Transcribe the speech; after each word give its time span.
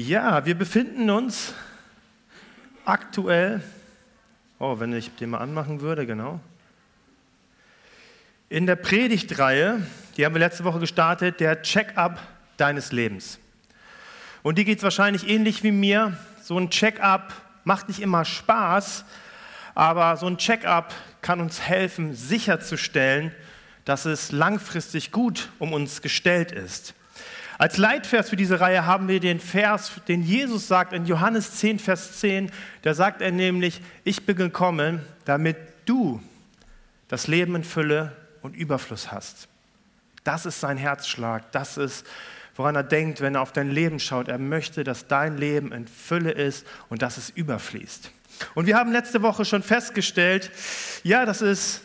Ja, 0.00 0.46
wir 0.46 0.54
befinden 0.54 1.10
uns 1.10 1.52
aktuell, 2.86 3.60
oh, 4.58 4.80
wenn 4.80 4.94
ich 4.94 5.14
den 5.16 5.28
mal 5.28 5.40
anmachen 5.40 5.82
würde, 5.82 6.06
genau, 6.06 6.40
in 8.48 8.64
der 8.64 8.76
Predigtreihe, 8.76 9.86
die 10.16 10.24
haben 10.24 10.34
wir 10.34 10.38
letzte 10.38 10.64
Woche 10.64 10.78
gestartet, 10.78 11.38
der 11.38 11.60
Check-up 11.60 12.18
deines 12.56 12.92
Lebens. 12.92 13.38
Und 14.42 14.56
die 14.56 14.64
geht 14.64 14.78
es 14.78 14.84
wahrscheinlich 14.84 15.28
ähnlich 15.28 15.62
wie 15.64 15.70
mir. 15.70 16.16
So 16.42 16.58
ein 16.58 16.70
Check-up 16.70 17.34
macht 17.64 17.88
nicht 17.88 18.00
immer 18.00 18.24
Spaß, 18.24 19.04
aber 19.74 20.16
so 20.16 20.28
ein 20.28 20.38
Check-up 20.38 20.94
kann 21.20 21.42
uns 21.42 21.60
helfen, 21.60 22.14
sicherzustellen, 22.14 23.32
dass 23.84 24.06
es 24.06 24.32
langfristig 24.32 25.12
gut 25.12 25.50
um 25.58 25.74
uns 25.74 26.00
gestellt 26.00 26.52
ist. 26.52 26.94
Als 27.60 27.76
Leitvers 27.76 28.30
für 28.30 28.36
diese 28.36 28.58
Reihe 28.58 28.86
haben 28.86 29.06
wir 29.06 29.20
den 29.20 29.38
Vers, 29.38 29.92
den 30.08 30.22
Jesus 30.22 30.66
sagt 30.66 30.94
in 30.94 31.04
Johannes 31.04 31.56
10, 31.56 31.78
Vers 31.78 32.18
10. 32.18 32.50
Da 32.80 32.94
sagt 32.94 33.20
er 33.20 33.32
nämlich, 33.32 33.82
ich 34.02 34.24
bin 34.24 34.34
gekommen, 34.36 35.04
damit 35.26 35.58
du 35.84 36.22
das 37.08 37.26
Leben 37.26 37.54
in 37.54 37.62
Fülle 37.62 38.16
und 38.40 38.56
Überfluss 38.56 39.12
hast. 39.12 39.46
Das 40.24 40.46
ist 40.46 40.58
sein 40.58 40.78
Herzschlag. 40.78 41.52
Das 41.52 41.76
ist, 41.76 42.06
woran 42.56 42.76
er 42.76 42.82
denkt, 42.82 43.20
wenn 43.20 43.34
er 43.34 43.42
auf 43.42 43.52
dein 43.52 43.70
Leben 43.70 44.00
schaut. 44.00 44.28
Er 44.28 44.38
möchte, 44.38 44.82
dass 44.82 45.06
dein 45.06 45.36
Leben 45.36 45.70
in 45.70 45.86
Fülle 45.86 46.30
ist 46.30 46.66
und 46.88 47.02
dass 47.02 47.18
es 47.18 47.28
überfließt. 47.28 48.10
Und 48.54 48.68
wir 48.68 48.78
haben 48.78 48.90
letzte 48.90 49.20
Woche 49.20 49.44
schon 49.44 49.62
festgestellt, 49.62 50.50
ja, 51.02 51.26
dass 51.26 51.42
es 51.42 51.82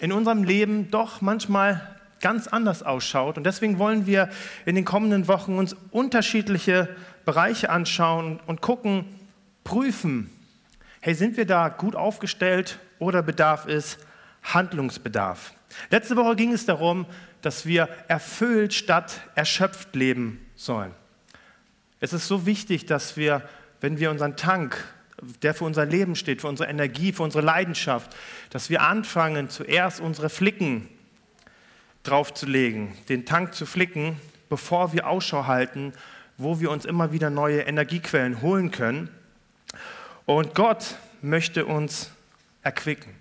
in 0.00 0.10
unserem 0.10 0.42
Leben 0.42 0.90
doch 0.90 1.20
manchmal 1.20 1.93
ganz 2.24 2.48
anders 2.48 2.82
ausschaut. 2.82 3.36
Und 3.36 3.44
deswegen 3.44 3.78
wollen 3.78 4.06
wir 4.06 4.30
in 4.64 4.76
den 4.76 4.86
kommenden 4.86 5.28
Wochen 5.28 5.58
uns 5.58 5.76
unterschiedliche 5.90 6.88
Bereiche 7.26 7.68
anschauen 7.68 8.40
und 8.46 8.62
gucken, 8.62 9.04
prüfen, 9.62 10.30
hey, 11.00 11.14
sind 11.14 11.36
wir 11.36 11.44
da 11.44 11.68
gut 11.68 11.94
aufgestellt 11.94 12.78
oder 12.98 13.22
bedarf 13.22 13.66
es 13.66 13.98
Handlungsbedarf? 14.42 15.52
Letzte 15.90 16.16
Woche 16.16 16.34
ging 16.34 16.54
es 16.54 16.64
darum, 16.64 17.04
dass 17.42 17.66
wir 17.66 17.90
erfüllt 18.08 18.72
statt 18.72 19.20
erschöpft 19.34 19.94
leben 19.94 20.40
sollen. 20.56 20.92
Es 22.00 22.14
ist 22.14 22.26
so 22.26 22.46
wichtig, 22.46 22.86
dass 22.86 23.18
wir, 23.18 23.46
wenn 23.82 23.98
wir 23.98 24.10
unseren 24.10 24.34
Tank, 24.34 24.82
der 25.42 25.52
für 25.52 25.64
unser 25.64 25.84
Leben 25.84 26.16
steht, 26.16 26.40
für 26.40 26.48
unsere 26.48 26.70
Energie, 26.70 27.12
für 27.12 27.22
unsere 27.22 27.44
Leidenschaft, 27.44 28.16
dass 28.48 28.70
wir 28.70 28.80
anfangen, 28.80 29.50
zuerst 29.50 30.00
unsere 30.00 30.30
Flicken 30.30 30.88
draufzulegen, 32.04 32.92
den 33.08 33.26
Tank 33.26 33.54
zu 33.54 33.66
flicken, 33.66 34.20
bevor 34.48 34.92
wir 34.92 35.08
Ausschau 35.08 35.46
halten, 35.46 35.92
wo 36.38 36.60
wir 36.60 36.70
uns 36.70 36.84
immer 36.84 37.12
wieder 37.12 37.30
neue 37.30 37.62
Energiequellen 37.62 38.40
holen 38.40 38.70
können. 38.70 39.08
Und 40.26 40.54
Gott 40.54 40.96
möchte 41.22 41.66
uns 41.66 42.10
erquicken. 42.62 43.14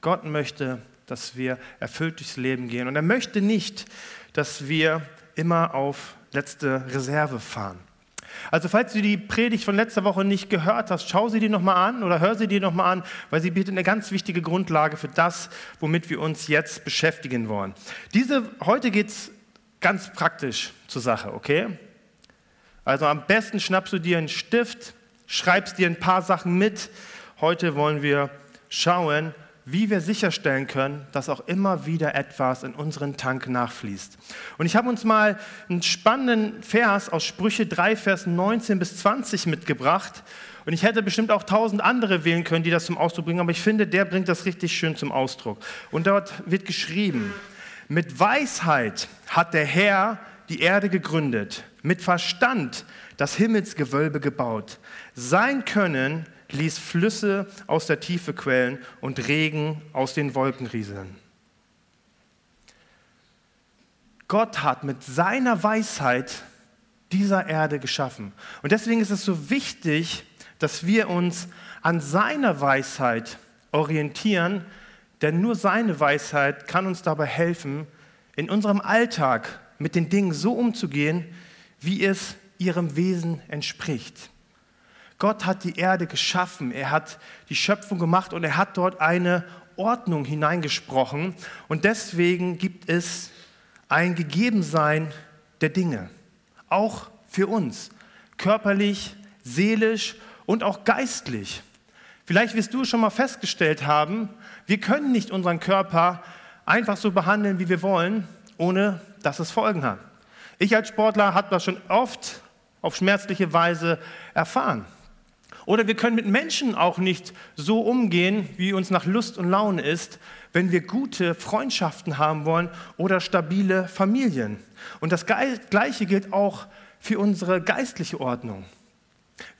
Gott 0.00 0.24
möchte, 0.24 0.80
dass 1.06 1.36
wir 1.36 1.58
erfüllt 1.80 2.20
durchs 2.20 2.36
Leben 2.36 2.68
gehen. 2.68 2.88
Und 2.88 2.96
er 2.96 3.02
möchte 3.02 3.40
nicht, 3.40 3.86
dass 4.32 4.68
wir 4.68 5.02
immer 5.34 5.74
auf 5.74 6.14
letzte 6.32 6.84
Reserve 6.92 7.40
fahren. 7.40 7.78
Also 8.50 8.68
falls 8.68 8.92
du 8.92 9.02
die 9.02 9.16
Predigt 9.16 9.64
von 9.64 9.76
letzter 9.76 10.04
Woche 10.04 10.24
nicht 10.24 10.50
gehört 10.50 10.90
hast, 10.90 11.08
schau 11.08 11.28
sie 11.28 11.40
dir 11.40 11.50
nochmal 11.50 11.76
an 11.76 12.02
oder 12.02 12.20
hör 12.20 12.34
sie 12.34 12.48
dir 12.48 12.60
nochmal 12.60 12.92
an, 12.92 13.02
weil 13.30 13.40
sie 13.40 13.50
bietet 13.50 13.72
eine 13.72 13.82
ganz 13.82 14.10
wichtige 14.10 14.42
Grundlage 14.42 14.96
für 14.96 15.08
das, 15.08 15.50
womit 15.80 16.10
wir 16.10 16.20
uns 16.20 16.48
jetzt 16.48 16.84
beschäftigen 16.84 17.48
wollen. 17.48 17.74
Diese, 18.14 18.42
heute 18.64 18.90
geht 18.90 19.08
es 19.08 19.30
ganz 19.80 20.12
praktisch 20.12 20.72
zur 20.86 21.02
Sache, 21.02 21.32
okay? 21.32 21.78
Also 22.84 23.06
am 23.06 23.26
besten 23.26 23.60
schnappst 23.60 23.92
du 23.92 23.98
dir 23.98 24.18
einen 24.18 24.28
Stift, 24.28 24.94
schreibst 25.26 25.78
dir 25.78 25.86
ein 25.86 26.00
paar 26.00 26.22
Sachen 26.22 26.56
mit. 26.56 26.90
Heute 27.40 27.74
wollen 27.74 28.02
wir 28.02 28.30
schauen, 28.70 29.34
wie 29.70 29.90
wir 29.90 30.00
sicherstellen 30.00 30.66
können, 30.66 31.06
dass 31.12 31.28
auch 31.28 31.40
immer 31.46 31.84
wieder 31.84 32.14
etwas 32.14 32.62
in 32.62 32.74
unseren 32.74 33.18
Tank 33.18 33.48
nachfließt. 33.48 34.16
Und 34.56 34.64
ich 34.64 34.76
habe 34.76 34.88
uns 34.88 35.04
mal 35.04 35.38
einen 35.68 35.82
spannenden 35.82 36.62
Vers 36.62 37.10
aus 37.10 37.24
Sprüche 37.24 37.66
3, 37.66 37.94
Vers 37.96 38.26
19 38.26 38.78
bis 38.78 38.96
20 38.98 39.46
mitgebracht. 39.46 40.22
Und 40.64 40.72
ich 40.72 40.84
hätte 40.84 41.02
bestimmt 41.02 41.30
auch 41.30 41.42
tausend 41.42 41.82
andere 41.82 42.24
wählen 42.24 42.44
können, 42.44 42.64
die 42.64 42.70
das 42.70 42.86
zum 42.86 42.96
Ausdruck 42.96 43.26
bringen, 43.26 43.40
aber 43.40 43.50
ich 43.50 43.60
finde, 43.60 43.86
der 43.86 44.06
bringt 44.06 44.28
das 44.28 44.46
richtig 44.46 44.72
schön 44.76 44.96
zum 44.96 45.12
Ausdruck. 45.12 45.58
Und 45.90 46.06
dort 46.06 46.32
wird 46.46 46.64
geschrieben, 46.64 47.34
mit 47.88 48.18
Weisheit 48.18 49.08
hat 49.28 49.52
der 49.52 49.66
Herr 49.66 50.18
die 50.48 50.60
Erde 50.60 50.88
gegründet, 50.88 51.64
mit 51.82 52.00
Verstand 52.00 52.86
das 53.18 53.34
Himmelsgewölbe 53.34 54.20
gebaut. 54.20 54.78
Sein 55.14 55.64
Können 55.66 56.24
ließ 56.50 56.78
Flüsse 56.78 57.46
aus 57.66 57.86
der 57.86 58.00
Tiefe 58.00 58.32
quellen 58.32 58.78
und 59.00 59.28
Regen 59.28 59.82
aus 59.92 60.14
den 60.14 60.34
Wolken 60.34 60.66
rieseln. 60.66 61.16
Gott 64.28 64.62
hat 64.62 64.84
mit 64.84 65.02
seiner 65.02 65.62
Weisheit 65.62 66.42
dieser 67.12 67.46
Erde 67.48 67.78
geschaffen. 67.78 68.32
Und 68.62 68.72
deswegen 68.72 69.00
ist 69.00 69.10
es 69.10 69.24
so 69.24 69.50
wichtig, 69.50 70.24
dass 70.58 70.86
wir 70.86 71.08
uns 71.08 71.48
an 71.80 72.00
seiner 72.00 72.60
Weisheit 72.60 73.38
orientieren, 73.72 74.66
denn 75.22 75.40
nur 75.40 75.54
seine 75.54 75.98
Weisheit 75.98 76.68
kann 76.68 76.86
uns 76.86 77.02
dabei 77.02 77.26
helfen, 77.26 77.86
in 78.36 78.50
unserem 78.50 78.80
Alltag 78.80 79.60
mit 79.78 79.94
den 79.94 80.10
Dingen 80.10 80.32
so 80.32 80.52
umzugehen, 80.52 81.24
wie 81.80 82.04
es 82.04 82.36
ihrem 82.58 82.96
Wesen 82.96 83.40
entspricht. 83.48 84.30
Gott 85.18 85.46
hat 85.46 85.64
die 85.64 85.76
Erde 85.76 86.06
geschaffen, 86.06 86.70
er 86.70 86.90
hat 86.90 87.18
die 87.48 87.56
Schöpfung 87.56 87.98
gemacht 87.98 88.32
und 88.32 88.44
er 88.44 88.56
hat 88.56 88.76
dort 88.76 89.00
eine 89.00 89.44
Ordnung 89.76 90.24
hineingesprochen. 90.24 91.34
Und 91.66 91.84
deswegen 91.84 92.58
gibt 92.58 92.88
es 92.88 93.30
ein 93.88 94.14
Gegebensein 94.14 95.10
der 95.60 95.70
Dinge, 95.70 96.10
auch 96.68 97.10
für 97.26 97.48
uns, 97.48 97.90
körperlich, 98.36 99.16
seelisch 99.42 100.16
und 100.46 100.62
auch 100.62 100.84
geistlich. 100.84 101.62
Vielleicht 102.24 102.54
wirst 102.54 102.74
du 102.74 102.84
schon 102.84 103.00
mal 103.00 103.10
festgestellt 103.10 103.86
haben, 103.86 104.28
wir 104.66 104.78
können 104.78 105.12
nicht 105.12 105.30
unseren 105.30 105.60
Körper 105.60 106.22
einfach 106.66 106.96
so 106.96 107.10
behandeln, 107.10 107.58
wie 107.58 107.68
wir 107.68 107.82
wollen, 107.82 108.28
ohne 108.58 109.00
dass 109.22 109.40
es 109.40 109.50
Folgen 109.50 109.82
hat. 109.82 109.98
Ich 110.58 110.76
als 110.76 110.88
Sportler 110.88 111.34
habe 111.34 111.48
das 111.50 111.64
schon 111.64 111.80
oft 111.88 112.42
auf 112.82 112.96
schmerzliche 112.96 113.52
Weise 113.52 113.98
erfahren. 114.34 114.84
Oder 115.66 115.86
wir 115.86 115.96
können 115.96 116.16
mit 116.16 116.26
Menschen 116.26 116.74
auch 116.74 116.98
nicht 116.98 117.32
so 117.56 117.80
umgehen, 117.80 118.48
wie 118.56 118.72
uns 118.72 118.90
nach 118.90 119.04
Lust 119.06 119.38
und 119.38 119.50
Laune 119.50 119.82
ist, 119.82 120.18
wenn 120.52 120.72
wir 120.72 120.80
gute 120.80 121.34
Freundschaften 121.34 122.18
haben 122.18 122.44
wollen 122.44 122.70
oder 122.96 123.20
stabile 123.20 123.86
Familien. 123.88 124.58
Und 125.00 125.12
das 125.12 125.26
Gleiche 125.26 126.06
gilt 126.06 126.32
auch 126.32 126.66
für 127.00 127.18
unsere 127.18 127.60
geistliche 127.60 128.20
Ordnung. 128.20 128.64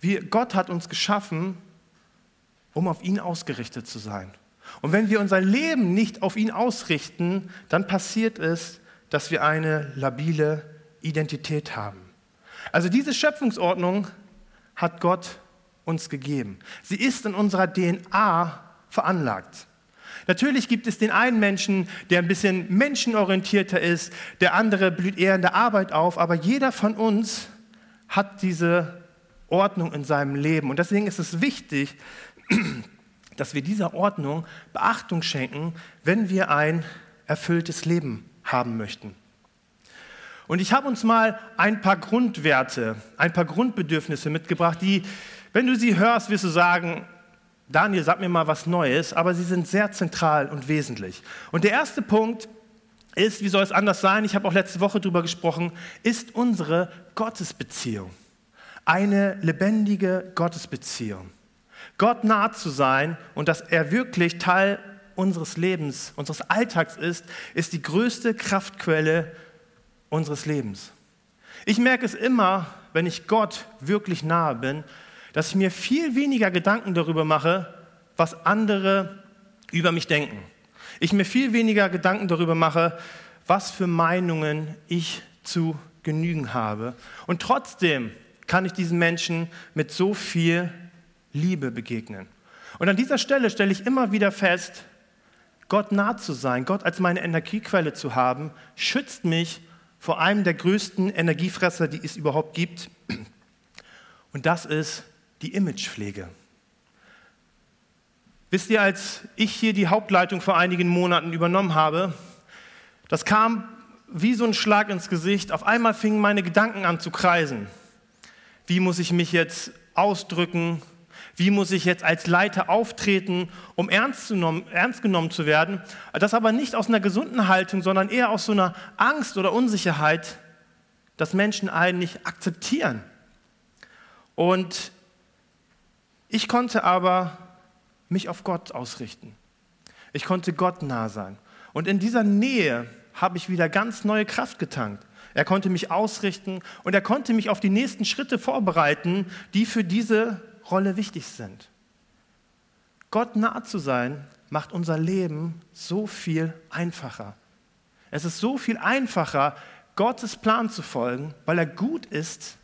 Wir, 0.00 0.24
Gott 0.24 0.54
hat 0.54 0.70
uns 0.70 0.88
geschaffen, 0.88 1.56
um 2.74 2.88
auf 2.88 3.02
ihn 3.02 3.20
ausgerichtet 3.20 3.86
zu 3.86 3.98
sein. 3.98 4.32
Und 4.82 4.92
wenn 4.92 5.08
wir 5.08 5.20
unser 5.20 5.40
Leben 5.40 5.94
nicht 5.94 6.22
auf 6.22 6.36
ihn 6.36 6.50
ausrichten, 6.50 7.50
dann 7.68 7.86
passiert 7.86 8.38
es, 8.38 8.80
dass 9.10 9.30
wir 9.30 9.42
eine 9.42 9.92
labile 9.94 10.62
Identität 11.00 11.76
haben. 11.76 12.00
Also 12.72 12.88
diese 12.88 13.14
Schöpfungsordnung 13.14 14.08
hat 14.76 15.00
Gott 15.00 15.40
uns 15.88 16.10
gegeben. 16.10 16.58
Sie 16.82 16.96
ist 16.96 17.26
in 17.26 17.34
unserer 17.34 17.72
DNA 17.72 18.62
veranlagt. 18.90 19.66
Natürlich 20.26 20.68
gibt 20.68 20.86
es 20.86 20.98
den 20.98 21.10
einen 21.10 21.40
Menschen, 21.40 21.88
der 22.10 22.18
ein 22.18 22.28
bisschen 22.28 22.66
menschenorientierter 22.68 23.80
ist, 23.80 24.12
der 24.40 24.54
andere 24.54 24.90
blüht 24.90 25.18
eher 25.18 25.34
in 25.34 25.40
der 25.40 25.54
Arbeit 25.54 25.92
auf, 25.92 26.18
aber 26.18 26.34
jeder 26.34 26.70
von 26.70 26.94
uns 26.94 27.48
hat 28.08 28.42
diese 28.42 29.02
Ordnung 29.48 29.92
in 29.94 30.04
seinem 30.04 30.34
Leben. 30.34 30.68
Und 30.68 30.78
deswegen 30.78 31.06
ist 31.06 31.18
es 31.18 31.40
wichtig, 31.40 31.96
dass 33.36 33.54
wir 33.54 33.62
dieser 33.62 33.94
Ordnung 33.94 34.44
Beachtung 34.74 35.22
schenken, 35.22 35.74
wenn 36.04 36.28
wir 36.28 36.50
ein 36.50 36.84
erfülltes 37.26 37.86
Leben 37.86 38.28
haben 38.44 38.76
möchten. 38.76 39.14
Und 40.46 40.60
ich 40.60 40.72
habe 40.72 40.88
uns 40.88 41.04
mal 41.04 41.38
ein 41.58 41.82
paar 41.82 41.96
Grundwerte, 41.96 42.96
ein 43.18 43.32
paar 43.32 43.44
Grundbedürfnisse 43.44 44.30
mitgebracht, 44.30 44.80
die 44.80 45.02
wenn 45.52 45.66
du 45.66 45.76
sie 45.76 45.96
hörst, 45.96 46.30
wirst 46.30 46.44
du 46.44 46.48
sagen, 46.48 47.06
Daniel, 47.68 48.02
sag 48.02 48.20
mir 48.20 48.28
mal 48.28 48.46
was 48.46 48.66
Neues, 48.66 49.12
aber 49.12 49.34
sie 49.34 49.44
sind 49.44 49.68
sehr 49.68 49.92
zentral 49.92 50.48
und 50.48 50.68
wesentlich. 50.68 51.22
Und 51.52 51.64
der 51.64 51.72
erste 51.72 52.00
Punkt 52.00 52.48
ist, 53.14 53.42
wie 53.42 53.48
soll 53.48 53.62
es 53.62 53.72
anders 53.72 54.00
sein, 54.00 54.24
ich 54.24 54.34
habe 54.34 54.48
auch 54.48 54.52
letzte 54.52 54.80
Woche 54.80 55.00
darüber 55.00 55.22
gesprochen, 55.22 55.72
ist 56.02 56.34
unsere 56.34 56.90
Gottesbeziehung. 57.14 58.10
Eine 58.84 59.34
lebendige 59.42 60.32
Gottesbeziehung. 60.34 61.30
Gott 61.98 62.24
nah 62.24 62.52
zu 62.52 62.70
sein 62.70 63.18
und 63.34 63.48
dass 63.48 63.60
er 63.60 63.90
wirklich 63.90 64.38
Teil 64.38 64.78
unseres 65.14 65.56
Lebens, 65.56 66.12
unseres 66.16 66.42
Alltags 66.42 66.96
ist, 66.96 67.24
ist 67.54 67.72
die 67.72 67.82
größte 67.82 68.34
Kraftquelle 68.34 69.32
unseres 70.08 70.46
Lebens. 70.46 70.92
Ich 71.66 71.78
merke 71.78 72.06
es 72.06 72.14
immer, 72.14 72.66
wenn 72.92 73.04
ich 73.04 73.26
Gott 73.26 73.66
wirklich 73.80 74.22
nahe 74.22 74.54
bin, 74.54 74.84
dass 75.38 75.50
ich 75.50 75.54
mir 75.54 75.70
viel 75.70 76.16
weniger 76.16 76.50
Gedanken 76.50 76.94
darüber 76.94 77.24
mache, 77.24 77.72
was 78.16 78.44
andere 78.44 79.22
über 79.70 79.92
mich 79.92 80.08
denken. 80.08 80.36
Ich 80.98 81.12
mir 81.12 81.24
viel 81.24 81.52
weniger 81.52 81.88
Gedanken 81.88 82.26
darüber 82.26 82.56
mache, 82.56 82.98
was 83.46 83.70
für 83.70 83.86
Meinungen 83.86 84.74
ich 84.88 85.22
zu 85.44 85.78
genügen 86.02 86.54
habe. 86.54 86.94
Und 87.28 87.40
trotzdem 87.40 88.10
kann 88.48 88.64
ich 88.64 88.72
diesen 88.72 88.98
Menschen 88.98 89.46
mit 89.74 89.92
so 89.92 90.12
viel 90.12 90.72
Liebe 91.32 91.70
begegnen. 91.70 92.26
Und 92.80 92.88
an 92.88 92.96
dieser 92.96 93.16
Stelle 93.16 93.48
stelle 93.48 93.70
ich 93.70 93.86
immer 93.86 94.10
wieder 94.10 94.32
fest, 94.32 94.86
Gott 95.68 95.92
nah 95.92 96.16
zu 96.16 96.32
sein, 96.32 96.64
Gott 96.64 96.82
als 96.82 96.98
meine 96.98 97.22
Energiequelle 97.22 97.92
zu 97.92 98.16
haben, 98.16 98.50
schützt 98.74 99.24
mich 99.24 99.60
vor 100.00 100.20
einem 100.20 100.42
der 100.42 100.54
größten 100.54 101.10
Energiefresser, 101.10 101.86
die 101.86 102.00
es 102.02 102.16
überhaupt 102.16 102.56
gibt. 102.56 102.90
Und 104.32 104.44
das 104.44 104.66
ist 104.66 105.04
die 105.42 105.54
Imagepflege. 105.54 106.28
Wisst 108.50 108.70
ihr, 108.70 108.80
als 108.80 109.22
ich 109.36 109.52
hier 109.52 109.72
die 109.72 109.88
Hauptleitung 109.88 110.40
vor 110.40 110.56
einigen 110.56 110.88
Monaten 110.88 111.32
übernommen 111.32 111.74
habe, 111.74 112.14
das 113.08 113.24
kam 113.24 113.68
wie 114.10 114.34
so 114.34 114.44
ein 114.44 114.54
Schlag 114.54 114.88
ins 114.88 115.08
Gesicht. 115.08 115.52
Auf 115.52 115.66
einmal 115.66 115.94
fingen 115.94 116.20
meine 116.20 116.42
Gedanken 116.42 116.86
an 116.86 116.98
zu 116.98 117.10
kreisen. 117.10 117.66
Wie 118.66 118.80
muss 118.80 118.98
ich 118.98 119.12
mich 119.12 119.32
jetzt 119.32 119.72
ausdrücken? 119.94 120.82
Wie 121.36 121.50
muss 121.50 121.70
ich 121.70 121.84
jetzt 121.84 122.02
als 122.04 122.26
Leiter 122.26 122.68
auftreten, 122.70 123.48
um 123.76 123.88
ernst 123.90 124.28
genommen, 124.28 124.66
ernst 124.72 125.02
genommen 125.02 125.30
zu 125.30 125.46
werden? 125.46 125.82
Das 126.12 126.34
aber 126.34 126.52
nicht 126.52 126.74
aus 126.74 126.88
einer 126.88 127.00
gesunden 127.00 127.48
Haltung, 127.48 127.82
sondern 127.82 128.08
eher 128.08 128.30
aus 128.30 128.46
so 128.46 128.52
einer 128.52 128.74
Angst 128.96 129.36
oder 129.36 129.52
Unsicherheit, 129.52 130.38
dass 131.16 131.34
Menschen 131.34 131.68
einen 131.68 131.98
nicht 131.98 132.26
akzeptieren. 132.26 133.02
Und 134.34 134.92
ich 136.28 136.48
konnte 136.48 136.84
aber 136.84 137.36
mich 138.08 138.28
auf 138.28 138.44
Gott 138.44 138.72
ausrichten. 138.72 139.34
Ich 140.12 140.24
konnte 140.24 140.52
Gott 140.52 140.82
nah 140.82 141.08
sein. 141.08 141.38
Und 141.72 141.86
in 141.86 141.98
dieser 141.98 142.22
Nähe 142.22 142.88
habe 143.14 143.36
ich 143.36 143.48
wieder 143.48 143.68
ganz 143.68 144.04
neue 144.04 144.24
Kraft 144.24 144.58
getankt. 144.58 145.04
Er 145.34 145.44
konnte 145.44 145.70
mich 145.70 145.90
ausrichten 145.90 146.60
und 146.84 146.94
er 146.94 147.00
konnte 147.00 147.32
mich 147.32 147.50
auf 147.50 147.60
die 147.60 147.70
nächsten 147.70 148.04
Schritte 148.04 148.38
vorbereiten, 148.38 149.26
die 149.54 149.66
für 149.66 149.84
diese 149.84 150.40
Rolle 150.70 150.96
wichtig 150.96 151.26
sind. 151.26 151.68
Gott 153.10 153.36
nah 153.36 153.64
zu 153.64 153.78
sein, 153.78 154.26
macht 154.50 154.72
unser 154.72 154.98
Leben 154.98 155.60
so 155.72 156.06
viel 156.06 156.52
einfacher. 156.70 157.36
Es 158.10 158.24
ist 158.24 158.38
so 158.38 158.58
viel 158.58 158.78
einfacher, 158.78 159.56
Gottes 159.96 160.36
Plan 160.36 160.70
zu 160.70 160.82
folgen, 160.82 161.34
weil 161.44 161.58
er 161.58 161.66
gut 161.66 162.06
ist, 162.06 162.56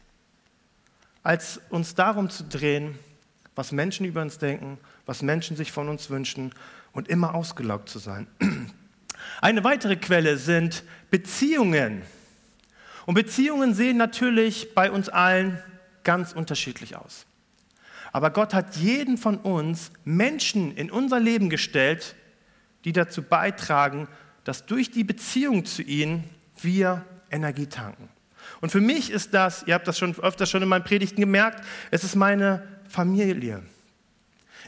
als 1.23 1.61
uns 1.71 1.95
darum 1.95 2.31
zu 2.31 2.45
drehen, 2.45 2.99
was 3.55 3.73
Menschen 3.73 4.07
über 4.07 4.23
uns 4.23 4.39
denken, 4.39 4.79
was 5.07 5.23
Menschen 5.23 5.57
sich 5.57 5.73
von 5.73 5.89
uns 5.89 6.11
wünschen 6.11 6.53
und 6.93 7.09
immer 7.09 7.35
ausgelaugt 7.35 7.89
zu 7.89 7.99
sein. 7.99 8.27
Eine 9.41 9.65
weitere 9.65 9.97
Quelle 9.97 10.37
sind 10.37 10.85
Beziehungen. 11.11 12.03
Und 13.07 13.15
Beziehungen 13.15 13.75
sehen 13.75 13.97
natürlich 13.97 14.75
bei 14.75 14.91
uns 14.91 15.09
allen 15.09 15.59
ganz 16.03 16.33
unterschiedlich 16.33 16.97
aus. 16.97 17.27
Aber 18.13 18.31
Gott 18.31 18.55
hat 18.55 18.77
jeden 18.77 19.19
von 19.19 19.39
uns 19.39 19.91
Menschen 20.05 20.77
in 20.77 20.91
unser 20.91 21.19
Leben 21.19 21.51
gestellt, 21.51 22.15
die 22.85 22.93
dazu 22.93 23.23
beitragen, 23.23 24.09
dass 24.45 24.67
durch 24.67 24.91
die 24.91 25.05
Beziehung 25.05 25.65
zu 25.65 25.83
ihnen 25.83 26.25
wir 26.61 27.05
Energie 27.31 27.67
tanken. 27.67 28.09
Und 28.61 28.71
für 28.71 28.81
mich 28.81 29.11
ist 29.11 29.35
das, 29.35 29.65
ihr 29.67 29.75
habt 29.75 29.89
das 29.89 29.99
schon 29.99 30.17
öfter 30.21 30.47
schon 30.47 30.63
in 30.63 30.69
meinen 30.69 30.85
Predigten 30.85 31.21
gemerkt, 31.21 31.65
es 31.91 32.05
ist 32.05 32.15
meine 32.15 32.63
Familie. 32.95 33.61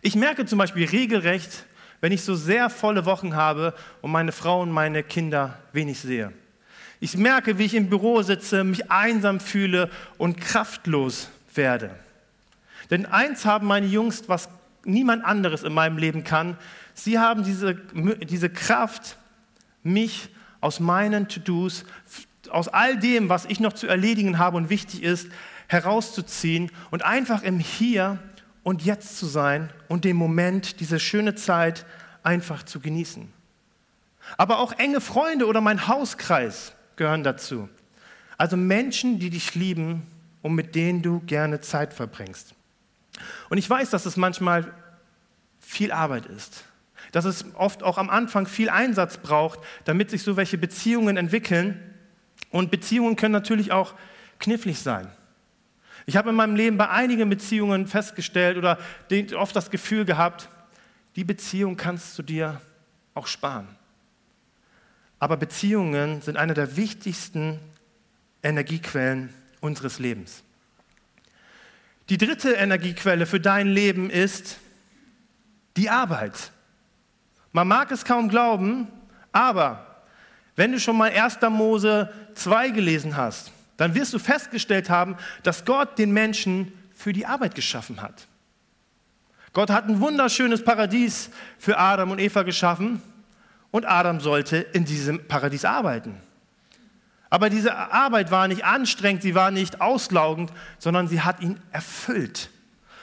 Ich 0.02 0.16
merke 0.16 0.44
zum 0.46 0.58
Beispiel 0.58 0.84
regelrecht, 0.84 1.64
wenn 2.00 2.10
ich 2.10 2.22
so 2.22 2.34
sehr 2.34 2.70
volle 2.70 3.06
Wochen 3.06 3.36
habe 3.36 3.72
und 4.02 4.10
meine 4.10 4.32
Frau 4.32 4.62
und 4.62 4.72
meine 4.72 5.04
Kinder 5.04 5.58
wenig 5.72 6.00
sehe. 6.00 6.32
Ich 6.98 7.16
merke, 7.16 7.58
wie 7.58 7.66
ich 7.66 7.74
im 7.74 7.88
Büro 7.88 8.22
sitze, 8.22 8.64
mich 8.64 8.90
einsam 8.90 9.38
fühle 9.38 9.90
und 10.18 10.40
kraftlos 10.40 11.28
werde. 11.54 11.94
Denn 12.90 13.06
eins 13.06 13.44
haben 13.44 13.68
meine 13.68 13.86
Jungs, 13.86 14.24
was 14.26 14.48
niemand 14.84 15.24
anderes 15.24 15.62
in 15.62 15.72
meinem 15.72 15.96
Leben 15.96 16.24
kann. 16.24 16.58
Sie 16.94 17.20
haben 17.20 17.44
diese, 17.44 17.76
diese 18.28 18.50
Kraft, 18.50 19.18
mich 19.84 20.30
aus 20.60 20.80
meinen 20.80 21.28
To-Dos, 21.28 21.84
aus 22.50 22.66
all 22.66 22.98
dem, 22.98 23.28
was 23.28 23.46
ich 23.46 23.60
noch 23.60 23.72
zu 23.72 23.86
erledigen 23.86 24.38
habe 24.38 24.56
und 24.56 24.68
wichtig 24.68 25.04
ist, 25.04 25.28
herauszuziehen 25.68 26.70
und 26.90 27.04
einfach 27.04 27.42
im 27.42 27.58
Hier 27.58 28.18
und 28.62 28.82
Jetzt 28.82 29.18
zu 29.18 29.26
sein 29.26 29.70
und 29.88 30.04
den 30.04 30.16
Moment, 30.16 30.80
diese 30.80 30.98
schöne 30.98 31.34
Zeit 31.34 31.86
einfach 32.22 32.62
zu 32.64 32.80
genießen. 32.80 33.32
Aber 34.36 34.58
auch 34.58 34.72
enge 34.72 35.00
Freunde 35.00 35.46
oder 35.46 35.60
mein 35.60 35.86
Hauskreis 35.86 36.72
gehören 36.96 37.22
dazu. 37.22 37.68
Also 38.38 38.56
Menschen, 38.56 39.18
die 39.18 39.30
dich 39.30 39.54
lieben 39.54 40.02
und 40.42 40.54
mit 40.54 40.74
denen 40.74 41.02
du 41.02 41.20
gerne 41.20 41.60
Zeit 41.60 41.94
verbringst. 41.94 42.54
Und 43.48 43.58
ich 43.58 43.68
weiß, 43.68 43.90
dass 43.90 44.06
es 44.06 44.16
manchmal 44.16 44.72
viel 45.60 45.92
Arbeit 45.92 46.26
ist, 46.26 46.64
dass 47.12 47.24
es 47.24 47.44
oft 47.54 47.82
auch 47.82 47.98
am 47.98 48.10
Anfang 48.10 48.46
viel 48.46 48.68
Einsatz 48.68 49.16
braucht, 49.16 49.60
damit 49.84 50.10
sich 50.10 50.22
so 50.22 50.36
welche 50.36 50.58
Beziehungen 50.58 51.16
entwickeln. 51.16 51.80
Und 52.50 52.70
Beziehungen 52.70 53.16
können 53.16 53.32
natürlich 53.32 53.72
auch 53.72 53.94
knifflig 54.38 54.80
sein. 54.80 55.08
Ich 56.06 56.16
habe 56.16 56.30
in 56.30 56.36
meinem 56.36 56.54
Leben 56.54 56.78
bei 56.78 56.88
einigen 56.88 57.28
Beziehungen 57.28 57.88
festgestellt 57.88 58.56
oder 58.56 58.78
oft 59.36 59.56
das 59.56 59.70
Gefühl 59.70 60.04
gehabt, 60.04 60.48
die 61.16 61.24
Beziehung 61.24 61.76
kannst 61.76 62.16
du 62.16 62.22
dir 62.22 62.60
auch 63.14 63.26
sparen. 63.26 63.66
Aber 65.18 65.36
Beziehungen 65.36 66.22
sind 66.22 66.36
eine 66.36 66.54
der 66.54 66.76
wichtigsten 66.76 67.58
Energiequellen 68.42 69.34
unseres 69.60 69.98
Lebens. 69.98 70.44
Die 72.08 72.18
dritte 72.18 72.52
Energiequelle 72.52 73.26
für 73.26 73.40
dein 73.40 73.66
Leben 73.66 74.08
ist 74.08 74.58
die 75.76 75.90
Arbeit. 75.90 76.52
Man 77.50 77.66
mag 77.66 77.90
es 77.90 78.04
kaum 78.04 78.28
glauben, 78.28 78.86
aber 79.32 80.04
wenn 80.54 80.70
du 80.70 80.78
schon 80.78 80.96
mal 80.96 81.10
1. 81.10 81.38
Mose 81.50 82.12
2 82.34 82.70
gelesen 82.70 83.16
hast, 83.16 83.50
dann 83.76 83.94
wirst 83.94 84.14
du 84.14 84.18
festgestellt 84.18 84.90
haben, 84.90 85.16
dass 85.42 85.64
Gott 85.64 85.98
den 85.98 86.12
Menschen 86.12 86.72
für 86.94 87.12
die 87.12 87.26
Arbeit 87.26 87.54
geschaffen 87.54 88.02
hat. 88.02 88.26
Gott 89.52 89.70
hat 89.70 89.88
ein 89.88 90.00
wunderschönes 90.00 90.64
Paradies 90.64 91.30
für 91.58 91.78
Adam 91.78 92.10
und 92.10 92.18
Eva 92.18 92.42
geschaffen 92.42 93.00
und 93.70 93.86
Adam 93.86 94.20
sollte 94.20 94.58
in 94.58 94.84
diesem 94.84 95.26
Paradies 95.28 95.64
arbeiten. 95.64 96.20
Aber 97.28 97.50
diese 97.50 97.74
Arbeit 97.74 98.30
war 98.30 98.48
nicht 98.48 98.64
anstrengend, 98.64 99.22
sie 99.22 99.34
war 99.34 99.50
nicht 99.50 99.80
auslaugend, 99.80 100.52
sondern 100.78 101.08
sie 101.08 101.22
hat 101.22 101.40
ihn 101.40 101.58
erfüllt. 101.72 102.50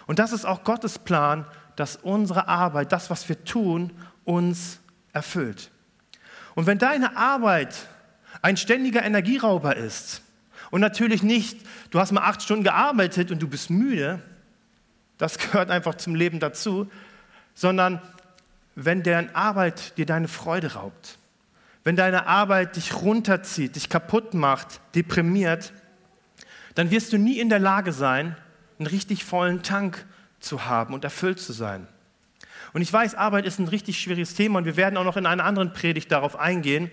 Und 0.07 0.19
das 0.19 0.31
ist 0.31 0.45
auch 0.45 0.63
Gottes 0.63 0.99
Plan, 0.99 1.45
dass 1.75 1.95
unsere 1.97 2.47
Arbeit, 2.47 2.91
das, 2.91 3.09
was 3.09 3.27
wir 3.27 3.43
tun, 3.43 3.91
uns 4.23 4.79
erfüllt. 5.11 5.71
Und 6.55 6.67
wenn 6.67 6.77
deine 6.77 7.17
Arbeit 7.17 7.87
ein 8.41 8.57
ständiger 8.57 9.03
Energierauber 9.03 9.75
ist, 9.75 10.21
und 10.73 10.81
natürlich 10.81 11.21
nicht, 11.21 11.59
du 11.91 11.99
hast 11.99 12.11
mal 12.13 12.23
acht 12.23 12.41
Stunden 12.41 12.63
gearbeitet 12.63 13.29
und 13.29 13.39
du 13.39 13.47
bist 13.47 13.69
müde. 13.69 14.19
Das 15.19 15.37
gehört 15.37 15.69
einfach 15.69 15.93
zum 15.93 16.15
Leben 16.15 16.39
dazu. 16.39 16.89
Sondern 17.53 18.01
wenn 18.73 19.03
deren 19.03 19.35
Arbeit 19.35 19.95
dir 19.99 20.07
deine 20.07 20.27
Freude 20.27 20.73
raubt, 20.73 21.19
wenn 21.83 21.95
deine 21.95 22.25
Arbeit 22.25 22.75
dich 22.75 22.95
runterzieht, 22.95 23.75
dich 23.75 23.87
kaputt 23.87 24.33
macht, 24.33 24.81
deprimiert, 24.95 25.73
dann 26.73 26.89
wirst 26.89 27.13
du 27.13 27.19
nie 27.19 27.37
in 27.37 27.49
der 27.49 27.59
Lage 27.59 27.91
sein, 27.91 28.35
einen 28.79 28.87
richtig 28.87 29.25
vollen 29.25 29.61
Tank 29.61 30.03
zu 30.39 30.65
haben 30.65 30.95
und 30.95 31.03
erfüllt 31.03 31.39
zu 31.39 31.53
sein. 31.53 31.85
Und 32.73 32.81
ich 32.81 32.91
weiß, 32.91 33.13
Arbeit 33.13 33.45
ist 33.45 33.59
ein 33.59 33.67
richtig 33.67 34.01
schwieriges 34.01 34.33
Thema 34.33 34.57
und 34.57 34.65
wir 34.65 34.75
werden 34.75 34.97
auch 34.97 35.03
noch 35.03 35.17
in 35.17 35.27
einer 35.27 35.45
anderen 35.45 35.71
Predigt 35.71 36.11
darauf 36.11 36.35
eingehen. 36.35 36.89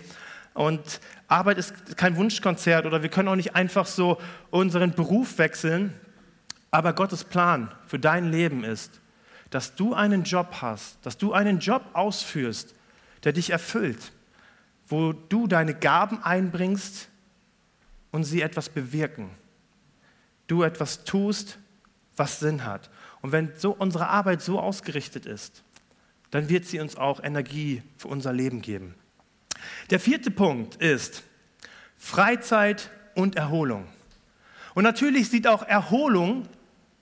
Und 0.55 1.01
Arbeit 1.29 1.59
ist 1.59 1.97
kein 1.97 2.17
Wunschkonzert 2.17 2.87
oder 2.87 3.03
wir 3.03 3.09
können 3.09 3.29
auch 3.29 3.37
nicht 3.37 3.55
einfach 3.55 3.87
so 3.87 4.21
unseren 4.51 4.93
Beruf 4.93 5.39
wechseln. 5.39 5.95
Aber 6.71 6.93
Gottes 6.93 7.25
Plan 7.25 7.73
für 7.87 7.99
dein 7.99 8.31
Leben 8.31 8.65
ist, 8.65 9.01
dass 9.51 9.75
du 9.75 9.95
einen 9.95 10.25
Job 10.25 10.57
hast, 10.61 11.05
dass 11.05 11.19
du 11.19 11.33
einen 11.33 11.59
Job 11.59 11.83
ausführst, 11.93 12.75
der 13.25 13.33
dich 13.33 13.51
erfüllt, 13.51 14.13
wo 14.87 15.13
du 15.13 15.47
deine 15.47 15.75
Gaben 15.75 16.23
einbringst 16.23 17.09
und 18.13 18.25
sie 18.25 18.43
etwas 18.43 18.69
bewirken. 18.69 19.31
Du 20.47 20.63
etwas 20.63 21.05
tust, 21.05 21.59
was 22.17 22.41
Sinn 22.41 22.65
hat. 22.65 22.91
Und 23.23 23.33
wenn 23.33 23.53
so 23.57 23.73
unsere 23.73 24.09
Arbeit 24.09 24.43
so 24.43 24.59
ausgerichtet 24.59 25.27
ist, 25.27 25.63
dann 26.31 26.49
wird 26.49 26.65
sie 26.65 26.81
uns 26.81 26.97
auch 26.97 27.23
Energie 27.23 27.83
für 27.97 28.09
unser 28.09 28.33
Leben 28.33 28.63
geben. 28.63 28.95
Der 29.91 30.01
vierte 30.01 30.31
Punkt 30.31 30.77
ist 30.77 31.23
Freizeit 31.97 32.91
und 33.15 33.37
Erholung. 33.37 33.87
Und 34.75 34.85
natürlich 34.85 35.29
sieht 35.31 35.47
auch 35.47 35.67
Erholung 35.67 36.49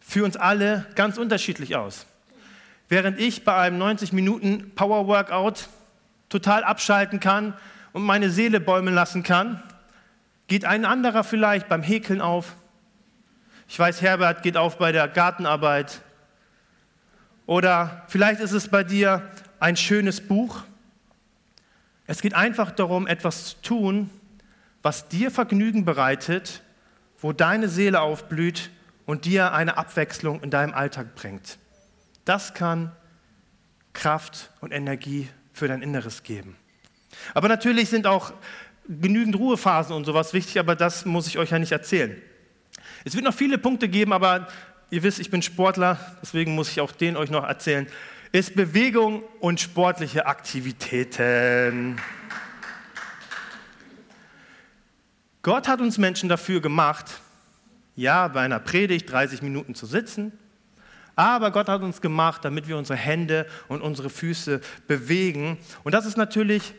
für 0.00 0.24
uns 0.24 0.36
alle 0.36 0.86
ganz 0.94 1.18
unterschiedlich 1.18 1.76
aus. 1.76 2.06
Während 2.88 3.20
ich 3.20 3.44
bei 3.44 3.54
einem 3.54 3.78
90 3.78 4.12
Minuten 4.12 4.72
Power 4.74 5.06
Workout 5.06 5.68
total 6.28 6.64
abschalten 6.64 7.20
kann 7.20 7.54
und 7.92 8.02
meine 8.02 8.30
Seele 8.30 8.60
bäumeln 8.60 8.94
lassen 8.94 9.22
kann, 9.22 9.62
geht 10.46 10.64
ein 10.64 10.84
anderer 10.84 11.24
vielleicht 11.24 11.68
beim 11.68 11.82
Häkeln 11.82 12.20
auf. 12.20 12.54
Ich 13.68 13.78
weiß, 13.78 14.00
Herbert 14.00 14.42
geht 14.42 14.56
auf 14.56 14.78
bei 14.78 14.92
der 14.92 15.06
Gartenarbeit. 15.08 16.00
Oder 17.44 18.04
vielleicht 18.08 18.40
ist 18.40 18.52
es 18.52 18.68
bei 18.68 18.82
dir 18.82 19.30
ein 19.60 19.76
schönes 19.76 20.20
Buch. 20.20 20.62
Es 22.08 22.22
geht 22.22 22.32
einfach 22.32 22.70
darum, 22.70 23.06
etwas 23.06 23.48
zu 23.48 23.62
tun, 23.62 24.10
was 24.82 25.08
dir 25.08 25.30
Vergnügen 25.30 25.84
bereitet, 25.84 26.62
wo 27.20 27.34
deine 27.34 27.68
Seele 27.68 28.00
aufblüht 28.00 28.70
und 29.04 29.26
dir 29.26 29.52
eine 29.52 29.76
Abwechslung 29.76 30.42
in 30.42 30.50
deinem 30.50 30.72
Alltag 30.72 31.14
bringt. 31.14 31.58
Das 32.24 32.54
kann 32.54 32.92
Kraft 33.92 34.50
und 34.60 34.72
Energie 34.72 35.28
für 35.52 35.68
dein 35.68 35.82
Inneres 35.82 36.22
geben. 36.22 36.56
Aber 37.34 37.48
natürlich 37.48 37.90
sind 37.90 38.06
auch 38.06 38.32
genügend 38.88 39.36
Ruhephasen 39.36 39.94
und 39.94 40.06
sowas 40.06 40.32
wichtig, 40.32 40.58
aber 40.58 40.76
das 40.76 41.04
muss 41.04 41.26
ich 41.26 41.36
euch 41.36 41.50
ja 41.50 41.58
nicht 41.58 41.72
erzählen. 41.72 42.16
Es 43.04 43.14
wird 43.14 43.24
noch 43.24 43.34
viele 43.34 43.58
Punkte 43.58 43.86
geben, 43.86 44.14
aber 44.14 44.48
ihr 44.88 45.02
wisst, 45.02 45.18
ich 45.18 45.30
bin 45.30 45.42
Sportler, 45.42 45.98
deswegen 46.22 46.54
muss 46.54 46.70
ich 46.70 46.80
auch 46.80 46.92
den 46.92 47.18
euch 47.18 47.28
noch 47.28 47.44
erzählen. 47.44 47.86
Ist 48.30 48.54
Bewegung 48.54 49.22
und 49.40 49.58
sportliche 49.58 50.26
Aktivitäten. 50.26 51.98
Gott 55.40 55.66
hat 55.66 55.80
uns 55.80 55.96
Menschen 55.96 56.28
dafür 56.28 56.60
gemacht, 56.60 57.22
ja, 57.96 58.28
bei 58.28 58.42
einer 58.42 58.58
Predigt 58.58 59.10
30 59.10 59.40
Minuten 59.40 59.74
zu 59.74 59.86
sitzen, 59.86 60.32
aber 61.16 61.50
Gott 61.50 61.70
hat 61.70 61.80
uns 61.80 62.02
gemacht, 62.02 62.44
damit 62.44 62.68
wir 62.68 62.76
unsere 62.76 62.98
Hände 62.98 63.46
und 63.66 63.80
unsere 63.80 64.10
Füße 64.10 64.60
bewegen. 64.86 65.56
Und 65.82 65.92
das 65.92 66.04
ist 66.04 66.18
natürlich 66.18 66.74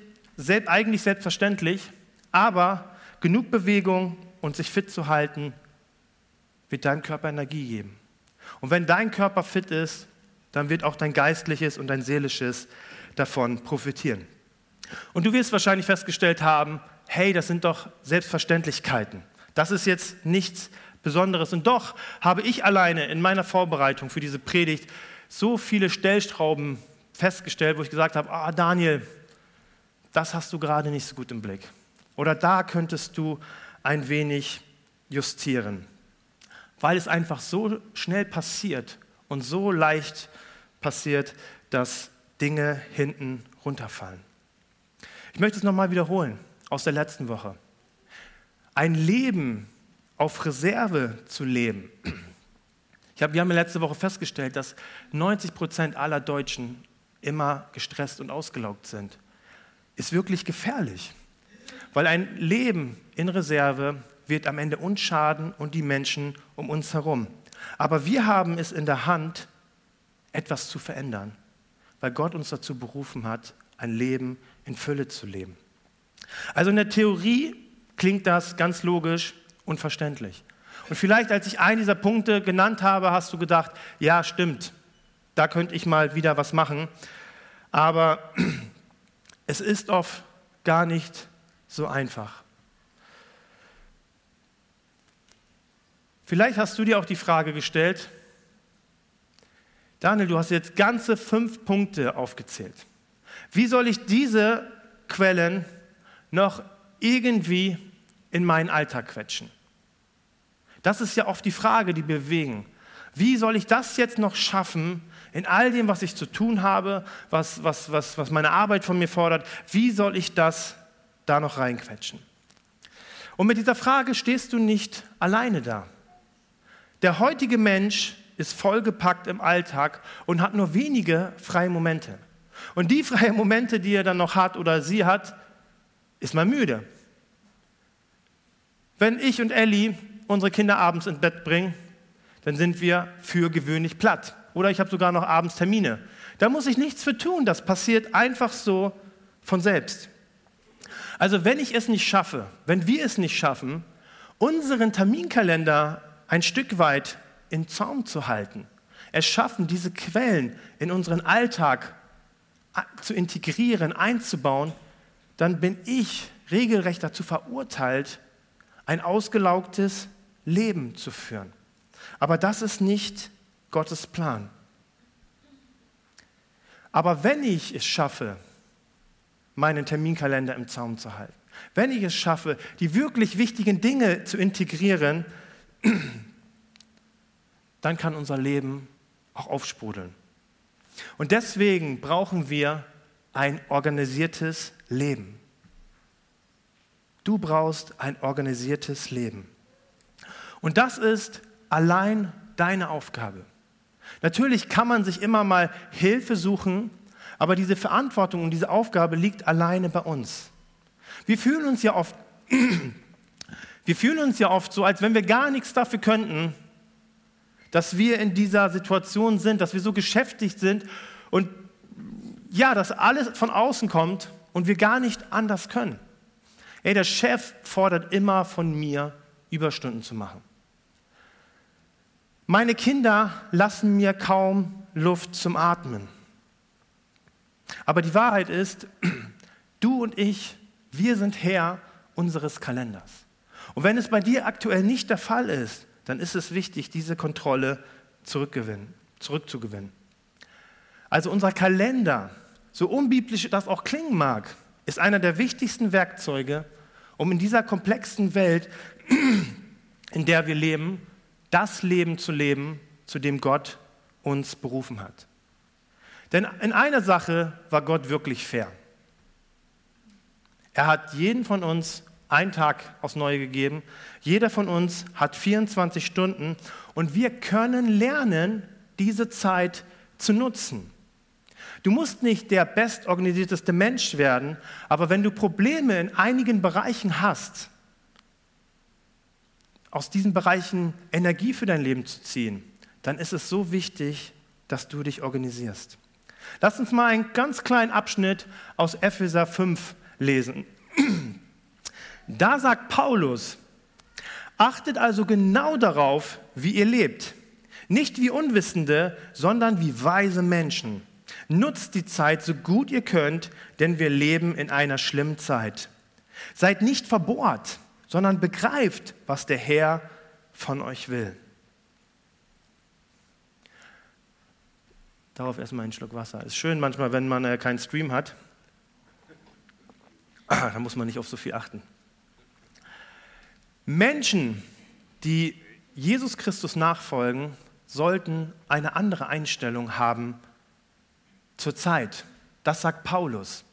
eigentlich 0.68 1.02
selbstverständlich, 1.02 1.90
aber 2.32 2.96
genug 3.22 3.50
Bewegung 3.50 4.18
und 4.42 4.56
sich 4.56 4.70
fit 4.70 4.92
zu 4.92 5.08
halten, 5.08 5.54
wird 6.70 6.86
deinem 6.86 7.02
Körper 7.02 7.30
Energie 7.30 7.68
geben. 7.68 7.98
Und 8.62 8.70
wenn 8.70 8.86
dein 8.86 9.10
Körper 9.10 9.42
fit 9.42 9.72
ist, 9.72 10.08
dann 10.52 10.70
wird 10.70 10.84
auch 10.84 10.96
dein 10.96 11.14
geistliches 11.14 11.78
und 11.78 11.88
dein 11.88 12.02
seelisches 12.02 12.68
davon 13.16 13.64
profitieren. 13.64 14.28
Und 15.14 15.26
du 15.26 15.34
wirst 15.34 15.52
wahrscheinlich 15.52 15.86
festgestellt 15.86 16.42
haben, 16.42 16.82
hey, 17.08 17.34
das 17.34 17.48
sind 17.48 17.64
doch 17.64 17.90
Selbstverständlichkeiten. 18.02 19.24
Das 19.54 19.72
ist 19.72 19.86
jetzt 19.86 20.26
nichts 20.26 20.70
Besonderes. 21.04 21.54
Und 21.54 21.68
doch 21.68 21.96
habe 22.22 22.42
ich 22.42 22.66
alleine 22.66 23.06
in 23.06 23.22
meiner 23.22 23.44
Vorbereitung 23.44 24.10
für 24.10 24.20
diese 24.20 24.40
Predigt 24.40 24.90
so 25.28 25.58
viele 25.58 25.90
Stellstrauben 25.90 26.80
festgestellt, 27.14 27.78
wo 27.78 27.84
ich 27.84 27.90
gesagt 27.90 28.16
habe, 28.16 28.30
ah 28.30 28.52
Daniel, 28.52 29.06
das 30.12 30.34
hast 30.34 30.52
du 30.54 30.60
gerade 30.60 30.90
nicht 30.90 31.06
so 31.06 31.16
gut 31.16 31.32
im 31.32 31.42
Blick. 31.42 31.68
Oder 32.16 32.36
da 32.36 32.64
könntest 32.64 33.18
du 33.18 33.40
ein 33.84 34.10
wenig 34.10 34.62
justieren. 35.10 35.86
Weil 36.80 36.98
es 36.98 37.08
einfach 37.08 37.40
so 37.40 37.80
schnell 37.94 38.26
passiert 38.26 38.98
und 39.30 39.42
so 39.42 39.72
leicht 39.72 40.28
passiert, 40.82 41.34
dass 41.70 42.12
Dinge 42.42 42.82
hinten 42.92 43.46
runterfallen. 43.64 44.20
Ich 45.34 45.40
möchte 45.40 45.58
es 45.58 45.64
nochmal 45.64 45.92
wiederholen 45.92 46.38
aus 46.70 46.84
der 46.84 46.94
letzten 46.94 47.30
Woche. 47.30 47.56
Ein 48.76 48.96
Leben 48.96 49.68
auf 50.18 50.46
Reserve 50.46 51.18
zu 51.28 51.46
leben. 51.46 51.90
Ich 53.16 53.24
hab, 53.24 53.34
wir 53.34 53.42
haben 53.42 53.52
letzte 53.52 53.80
Woche 53.80 53.96
festgestellt, 53.96 54.56
dass 54.56 54.76
90 55.12 55.54
Prozent 55.54 55.96
aller 55.96 56.20
Deutschen 56.20 56.84
immer 57.22 57.70
gestresst 57.74 58.20
und 58.20 58.30
ausgelaugt 58.30 58.86
sind 58.86 59.18
ist 60.00 60.14
wirklich 60.14 60.46
gefährlich. 60.46 61.14
Weil 61.94 62.08
ein 62.08 62.38
Leben 62.38 62.98
in 63.16 63.30
Reserve 63.30 64.02
wird 64.28 64.48
am 64.48 64.58
Ende 64.58 64.78
uns 64.78 65.02
schaden 65.02 65.54
und 65.58 65.76
die 65.76 65.82
Menschen 65.82 66.36
um 66.56 66.70
uns 66.70 66.94
herum. 66.94 67.28
Aber 67.80 68.06
wir 68.06 68.28
haben 68.28 68.60
es 68.60 68.72
in 68.72 68.86
der 68.86 69.08
Hand, 69.08 69.48
etwas 70.34 70.70
zu 70.70 70.78
verändern, 70.78 71.36
weil 72.02 72.12
Gott 72.12 72.36
uns 72.36 72.50
dazu 72.50 72.78
berufen 72.78 73.26
hat, 73.26 73.56
ein 73.78 73.94
Leben 73.94 74.38
in 74.66 74.76
Fülle 74.76 75.08
zu 75.08 75.26
leben. 75.26 75.58
Also 76.54 76.70
in 76.70 76.76
der 76.76 76.90
Theorie 76.90 77.56
klingt 77.96 78.28
das 78.28 78.58
ganz 78.58 78.84
logisch 78.84 79.34
und 79.66 79.80
verständlich. 79.80 80.44
Und 80.90 80.98
vielleicht, 80.98 81.32
als 81.32 81.48
ich 81.48 81.60
einen 81.60 81.80
dieser 81.80 81.96
Punkte 81.96 82.42
genannt 82.42 82.82
habe, 82.82 83.12
hast 83.12 83.32
du 83.32 83.38
gedacht, 83.38 83.72
ja, 83.98 84.24
stimmt, 84.24 84.74
da 85.36 85.48
könnte 85.48 85.74
ich 85.74 85.86
mal 85.86 86.16
wieder 86.16 86.36
was 86.36 86.52
machen. 86.52 86.90
Aber 87.72 88.34
es 89.48 89.62
ist 89.62 89.90
oft 89.90 90.24
gar 90.66 90.86
nicht 90.86 91.30
so 91.70 91.88
einfach. 91.88 92.44
Vielleicht 96.30 96.60
hast 96.60 96.78
du 96.78 96.86
dir 96.86 97.00
auch 97.00 97.06
die 97.06 97.16
Frage 97.16 97.54
gestellt, 97.54 98.08
Daniel, 100.00 100.28
du 100.28 100.38
hast 100.38 100.52
jetzt 100.52 100.76
ganze 100.76 101.18
fünf 101.18 101.66
Punkte 101.66 102.16
aufgezählt. 102.16 102.76
Wie 103.52 103.66
soll 103.66 103.88
ich 103.88 104.06
diese 104.06 104.72
Quellen 105.08 105.66
noch 106.30 106.62
irgendwie 107.00 107.80
in 108.30 108.46
meinen 108.46 108.70
Alltag 108.70 109.08
quetschen? 109.08 109.50
Das 110.84 111.02
ist 111.02 111.18
ja 111.18 111.26
oft 111.26 111.44
die 111.46 111.52
Frage, 111.52 111.96
die 111.96 112.04
bewegen. 112.04 112.68
Wie 113.16 113.36
soll 113.36 113.56
ich 113.56 113.66
das 113.66 113.98
jetzt 113.98 114.20
noch 114.20 114.36
schaffen, 114.36 115.02
in 115.34 115.48
all 115.48 115.72
dem, 115.72 115.88
was 115.88 116.04
ich 116.04 116.14
zu 116.14 116.28
tun 116.28 116.62
habe, 116.62 117.06
was, 117.32 117.64
was, 117.64 117.92
was, 117.92 118.20
was 118.20 118.30
meine 118.30 118.52
Arbeit 118.52 118.86
von 118.86 119.00
mir 119.00 119.08
fordert, 119.08 119.48
wie 119.72 119.90
soll 119.90 120.16
ich 120.16 120.36
das 120.36 120.76
da 121.26 121.40
noch 121.40 121.58
reinquetschen? 121.58 122.20
Und 123.36 123.48
mit 123.48 123.58
dieser 123.58 123.74
Frage 123.74 124.14
stehst 124.14 124.54
du 124.54 124.60
nicht 124.60 125.04
alleine 125.18 125.64
da. 125.64 125.88
Der 127.02 127.20
heutige 127.20 127.58
Mensch 127.58 128.16
ist 128.38 128.54
vollgepackt 128.54 129.28
im 129.28 129.42
Alltag 129.42 130.02
und 130.26 130.42
hat 130.42 130.54
nur 130.54 130.74
wenige 130.74 131.34
freie 131.38 131.70
Momente. 131.70 132.18
Und 132.76 132.92
die 132.92 133.04
freien 133.04 133.36
Momente, 133.36 133.80
die 133.80 133.94
er 133.94 134.04
dann 134.04 134.18
noch 134.18 134.36
hat 134.36 134.58
oder 134.58 134.82
sie 134.82 135.06
hat, 135.06 135.36
ist 136.20 136.34
man 136.34 136.50
müde. 136.50 136.84
Wenn 138.98 139.20
ich 139.20 139.42
und 139.42 139.52
Ellie 139.52 139.96
unsere 140.28 140.52
Kinder 140.52 140.78
abends 140.78 141.08
ins 141.08 141.20
Bett 141.20 141.44
bringen, 141.44 141.74
dann 142.44 142.56
sind 142.56 142.82
wir 142.82 143.08
für 143.22 143.50
gewöhnlich 143.50 143.98
platt 143.98 144.36
oder 144.54 144.70
ich 144.70 144.80
habe 144.80 144.90
sogar 144.90 145.12
noch 145.12 145.24
abends 145.24 145.56
Termine. 145.56 146.00
Da 146.38 146.50
muss 146.50 146.68
ich 146.68 146.78
nichts 146.78 147.04
für 147.04 147.18
tun, 147.18 147.46
das 147.46 147.66
passiert 147.66 148.14
einfach 148.14 148.52
so 148.52 148.92
von 149.42 149.62
selbst. 149.62 150.10
Also 151.18 151.44
wenn 151.46 151.60
ich 151.60 151.76
es 151.76 151.88
nicht 151.88 152.08
schaffe, 152.08 152.48
wenn 152.66 152.88
wir 152.88 153.06
es 153.06 153.18
nicht 153.18 153.38
schaffen, 153.38 153.84
unseren 154.38 154.94
Terminkalender 154.94 156.02
ein 156.30 156.42
Stück 156.42 156.78
weit 156.78 157.18
in 157.50 157.68
Zaum 157.68 158.06
zu 158.06 158.28
halten, 158.28 158.68
es 159.12 159.26
schaffen, 159.26 159.68
diese 159.68 159.92
Quellen 159.92 160.58
in 160.78 160.92
unseren 160.92 161.22
Alltag 161.22 161.96
zu 163.02 163.14
integrieren, 163.14 163.92
einzubauen, 163.92 164.72
dann 165.38 165.60
bin 165.60 165.78
ich 165.86 166.30
regelrecht 166.52 167.04
dazu 167.04 167.24
verurteilt, 167.24 168.20
ein 168.86 169.02
ausgelaugtes 169.02 170.08
Leben 170.46 170.96
zu 170.96 171.12
führen. 171.12 171.52
Aber 172.20 172.38
das 172.38 172.62
ist 172.62 172.82
nicht 172.82 173.32
Gottes 173.72 174.08
Plan. 174.08 174.50
Aber 176.92 177.24
wenn 177.24 177.44
ich 177.44 177.76
es 177.76 177.86
schaffe, 177.86 178.38
meinen 179.56 179.86
Terminkalender 179.86 180.56
im 180.56 180.68
Zaum 180.68 180.98
zu 180.98 181.18
halten, 181.18 181.34
wenn 181.74 181.92
ich 181.92 182.04
es 182.04 182.14
schaffe, 182.14 182.58
die 182.80 182.94
wirklich 182.94 183.38
wichtigen 183.38 183.82
Dinge 183.82 184.24
zu 184.24 184.38
integrieren, 184.38 185.26
dann 187.82 187.98
kann 187.98 188.16
unser 188.16 188.38
Leben 188.38 188.88
auch 189.34 189.48
aufsprudeln. 189.48 190.14
Und 191.18 191.32
deswegen 191.32 192.02
brauchen 192.02 192.50
wir 192.50 192.84
ein 193.34 193.62
organisiertes 193.70 194.74
Leben. 194.90 195.40
Du 197.24 197.38
brauchst 197.38 198.00
ein 198.00 198.18
organisiertes 198.22 199.12
Leben. 199.12 199.48
Und 200.62 200.78
das 200.78 200.98
ist 200.98 201.42
allein 201.70 202.34
deine 202.56 202.90
Aufgabe. 202.90 203.46
Natürlich 204.22 204.68
kann 204.68 204.88
man 204.88 205.06
sich 205.06 205.22
immer 205.22 205.44
mal 205.44 205.70
Hilfe 205.92 206.36
suchen, 206.36 206.90
aber 207.38 207.56
diese 207.56 207.76
Verantwortung 207.76 208.44
und 208.44 208.52
diese 208.52 208.70
Aufgabe 208.70 209.16
liegt 209.16 209.48
alleine 209.48 209.90
bei 209.90 210.02
uns. 210.02 210.50
Wir 211.26 211.38
fühlen 211.38 211.68
uns 211.68 211.84
ja 211.84 211.96
oft, 211.96 212.16
wir 213.86 213.96
fühlen 213.96 214.20
uns 214.20 214.40
ja 214.40 214.50
oft 214.50 214.74
so, 214.74 214.84
als 214.84 215.02
wenn 215.02 215.14
wir 215.14 215.22
gar 215.22 215.52
nichts 215.52 215.74
dafür 215.74 216.00
könnten, 216.00 216.54
dass 217.72 217.98
wir 217.98 218.20
in 218.20 218.34
dieser 218.34 218.70
Situation 218.70 219.40
sind, 219.40 219.62
dass 219.62 219.74
wir 219.74 219.82
so 219.82 219.94
geschäftigt 219.94 220.60
sind 220.60 220.86
und 221.30 221.48
ja, 222.50 222.74
dass 222.74 222.92
alles 222.92 223.38
von 223.38 223.50
außen 223.50 223.90
kommt 223.90 224.30
und 224.54 224.68
wir 224.68 224.76
gar 224.76 225.00
nicht 225.00 225.32
anders 225.32 225.70
können. 225.70 226.00
Ey, 226.84 226.94
der 226.94 227.04
Chef 227.04 227.54
fordert 227.64 228.14
immer 228.14 228.46
von 228.46 228.74
mir, 228.74 229.14
Überstunden 229.52 230.02
zu 230.02 230.16
machen. 230.16 230.42
Meine 232.48 232.74
Kinder 232.74 233.32
lassen 233.52 233.98
mir 233.98 234.14
kaum 234.14 234.84
Luft 234.94 235.36
zum 235.36 235.56
Atmen. 235.56 236.08
Aber 237.86 238.02
die 238.02 238.14
Wahrheit 238.14 238.50
ist, 238.50 238.88
du 239.80 240.04
und 240.04 240.18
ich, 240.18 240.58
wir 240.92 241.16
sind 241.16 241.44
Herr 241.44 241.80
unseres 242.16 242.60
Kalenders. 242.60 243.26
Und 243.76 243.84
wenn 243.84 243.98
es 243.98 244.10
bei 244.10 244.20
dir 244.20 244.46
aktuell 244.46 244.84
nicht 244.84 245.10
der 245.10 245.18
Fall 245.18 245.50
ist, 245.50 245.88
dann 246.06 246.20
ist 246.20 246.36
es 246.36 246.54
wichtig, 246.54 246.90
diese 246.90 247.16
Kontrolle 247.16 247.84
zurückzugewinnen. 248.24 249.92
Also 251.10 251.32
unser 251.32 251.52
Kalender, 251.52 252.32
so 252.72 252.88
unbiblisch 252.88 253.50
das 253.50 253.68
auch 253.68 253.84
klingen 253.84 254.16
mag, 254.16 254.56
ist 254.86 255.00
einer 255.00 255.20
der 255.20 255.38
wichtigsten 255.38 255.92
Werkzeuge, 255.92 256.66
um 257.18 257.32
in 257.32 257.40
dieser 257.40 257.64
komplexen 257.64 258.34
Welt, 258.36 258.70
in 260.12 260.26
der 260.26 260.48
wir 260.48 260.56
leben, 260.56 261.06
das 261.52 261.84
Leben 261.84 262.18
zu 262.18 262.32
leben, 262.32 262.80
zu 263.06 263.20
dem 263.20 263.42
Gott 263.42 263.78
uns 264.24 264.56
berufen 264.56 265.02
hat. 265.02 265.28
Denn 266.32 266.48
in 266.62 266.74
einer 266.74 267.02
Sache 267.02 267.54
war 267.70 267.82
Gott 267.82 268.10
wirklich 268.10 268.48
fair. 268.48 268.72
Er 270.74 270.88
hat 270.88 271.14
jeden 271.14 271.44
von 271.44 271.64
uns 271.64 272.04
einen 272.30 272.52
Tag 272.52 272.84
aufs 273.02 273.16
Neue 273.16 273.40
gegeben. 273.40 273.84
Jeder 274.22 274.50
von 274.50 274.70
uns 274.70 275.06
hat 275.16 275.36
24 275.36 276.06
Stunden 276.06 276.56
und 276.94 277.16
wir 277.16 277.32
können 277.32 277.88
lernen, 277.88 278.64
diese 279.00 279.30
Zeit 279.30 279.84
zu 280.18 280.32
nutzen. 280.34 280.92
Du 281.84 281.92
musst 281.92 282.24
nicht 282.24 282.52
der 282.52 282.66
bestorganisierteste 282.66 283.74
Mensch 283.74 284.18
werden, 284.18 284.58
aber 284.90 285.10
wenn 285.10 285.24
du 285.24 285.32
Probleme 285.32 286.00
in 286.00 286.16
einigen 286.16 286.62
Bereichen 286.62 287.22
hast, 287.22 287.70
aus 289.92 290.10
diesen 290.10 290.34
Bereichen 290.34 290.94
Energie 291.12 291.54
für 291.54 291.66
dein 291.66 291.82
Leben 291.82 292.06
zu 292.06 292.22
ziehen, 292.22 292.64
dann 293.02 293.18
ist 293.18 293.34
es 293.34 293.50
so 293.50 293.72
wichtig, 293.72 294.34
dass 294.68 294.88
du 294.88 295.02
dich 295.02 295.24
organisierst. 295.24 295.98
Lass 296.62 296.80
uns 296.80 296.92
mal 296.92 297.08
einen 297.08 297.34
ganz 297.34 297.64
kleinen 297.64 297.92
Abschnitt 297.92 298.46
aus 298.78 298.96
Epheser 298.96 299.48
5 299.48 299.96
lesen. 300.20 300.66
Da 302.30 302.60
sagt 302.60 302.90
Paulus, 302.90 303.58
achtet 304.58 305.00
also 305.00 305.26
genau 305.26 305.78
darauf, 305.78 306.40
wie 306.54 306.72
ihr 306.72 306.86
lebt. 306.86 307.34
Nicht 307.88 308.20
wie 308.20 308.30
Unwissende, 308.30 309.18
sondern 309.34 309.82
wie 309.82 310.04
weise 310.04 310.44
Menschen. 310.44 311.02
Nutzt 311.48 311.96
die 311.96 312.06
Zeit 312.06 312.44
so 312.44 312.54
gut 312.54 312.92
ihr 312.92 313.02
könnt, 313.02 313.50
denn 313.80 313.98
wir 313.98 314.12
leben 314.12 314.56
in 314.56 314.70
einer 314.70 315.00
schlimmen 315.00 315.40
Zeit. 315.40 315.90
Seid 316.54 316.84
nicht 316.84 317.08
verbohrt, 317.08 317.80
sondern 318.08 318.40
begreift, 318.40 319.16
was 319.26 319.48
der 319.48 319.58
Herr 319.58 320.02
von 320.54 320.82
euch 320.82 321.10
will. 321.10 321.36
Darauf 325.34 325.58
erstmal 325.58 325.84
einen 325.84 325.94
Schluck 325.94 326.14
Wasser. 326.14 326.46
Ist 326.46 326.58
schön 326.58 326.80
manchmal, 326.80 327.12
wenn 327.12 327.28
man 327.28 327.44
äh, 327.46 327.58
keinen 327.58 327.80
Stream 327.80 328.12
hat. 328.12 328.36
Ah, 330.48 330.70
da 330.70 330.80
muss 330.80 330.96
man 330.96 331.08
nicht 331.08 331.18
auf 331.18 331.28
so 331.28 331.38
viel 331.38 331.54
achten. 331.54 331.82
Menschen, 333.90 334.62
die 335.24 335.60
Jesus 335.96 336.38
Christus 336.38 336.76
nachfolgen, 336.76 337.58
sollten 337.88 338.54
eine 338.68 338.96
andere 338.96 339.30
Einstellung 339.30 339.98
haben 339.98 340.36
zur 341.58 341.76
Zeit. 341.76 342.24
Das 342.64 342.82
sagt 342.82 343.04
Paulus. 343.04 343.64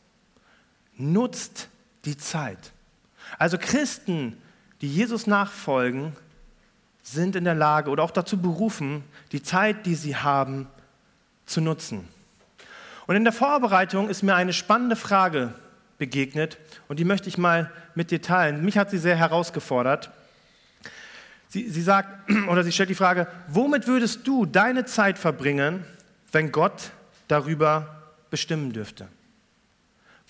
Nutzt 0.96 1.68
die 2.06 2.16
Zeit. 2.16 2.72
Also 3.36 3.58
Christen, 3.58 4.40
die 4.80 4.88
Jesus 4.88 5.26
nachfolgen, 5.26 6.16
sind 7.02 7.36
in 7.36 7.44
der 7.44 7.54
Lage 7.54 7.90
oder 7.90 8.02
auch 8.02 8.10
dazu 8.10 8.40
berufen, 8.40 9.04
die 9.32 9.42
Zeit, 9.42 9.84
die 9.84 9.94
sie 9.94 10.16
haben, 10.16 10.66
zu 11.44 11.60
nutzen. 11.60 12.08
Und 13.06 13.16
in 13.16 13.24
der 13.24 13.34
Vorbereitung 13.34 14.08
ist 14.08 14.22
mir 14.22 14.34
eine 14.34 14.54
spannende 14.54 14.96
Frage 14.96 15.54
begegnet 15.98 16.58
und 16.88 16.98
die 16.98 17.04
möchte 17.04 17.28
ich 17.28 17.38
mal 17.38 17.70
mit 17.94 18.10
dir 18.10 18.20
teilen. 18.20 18.64
Mich 18.64 18.78
hat 18.78 18.90
sie 18.90 18.98
sehr 18.98 19.16
herausgefordert. 19.16 20.10
Sie, 21.48 21.68
sie 21.68 21.82
sagt 21.82 22.30
oder 22.48 22.64
sie 22.64 22.72
stellt 22.72 22.90
die 22.90 22.94
Frage, 22.94 23.26
womit 23.48 23.86
würdest 23.86 24.26
du 24.26 24.46
deine 24.46 24.84
Zeit 24.84 25.18
verbringen, 25.18 25.84
wenn 26.32 26.52
Gott 26.52 26.90
darüber 27.28 28.02
bestimmen 28.30 28.72
dürfte? 28.72 29.08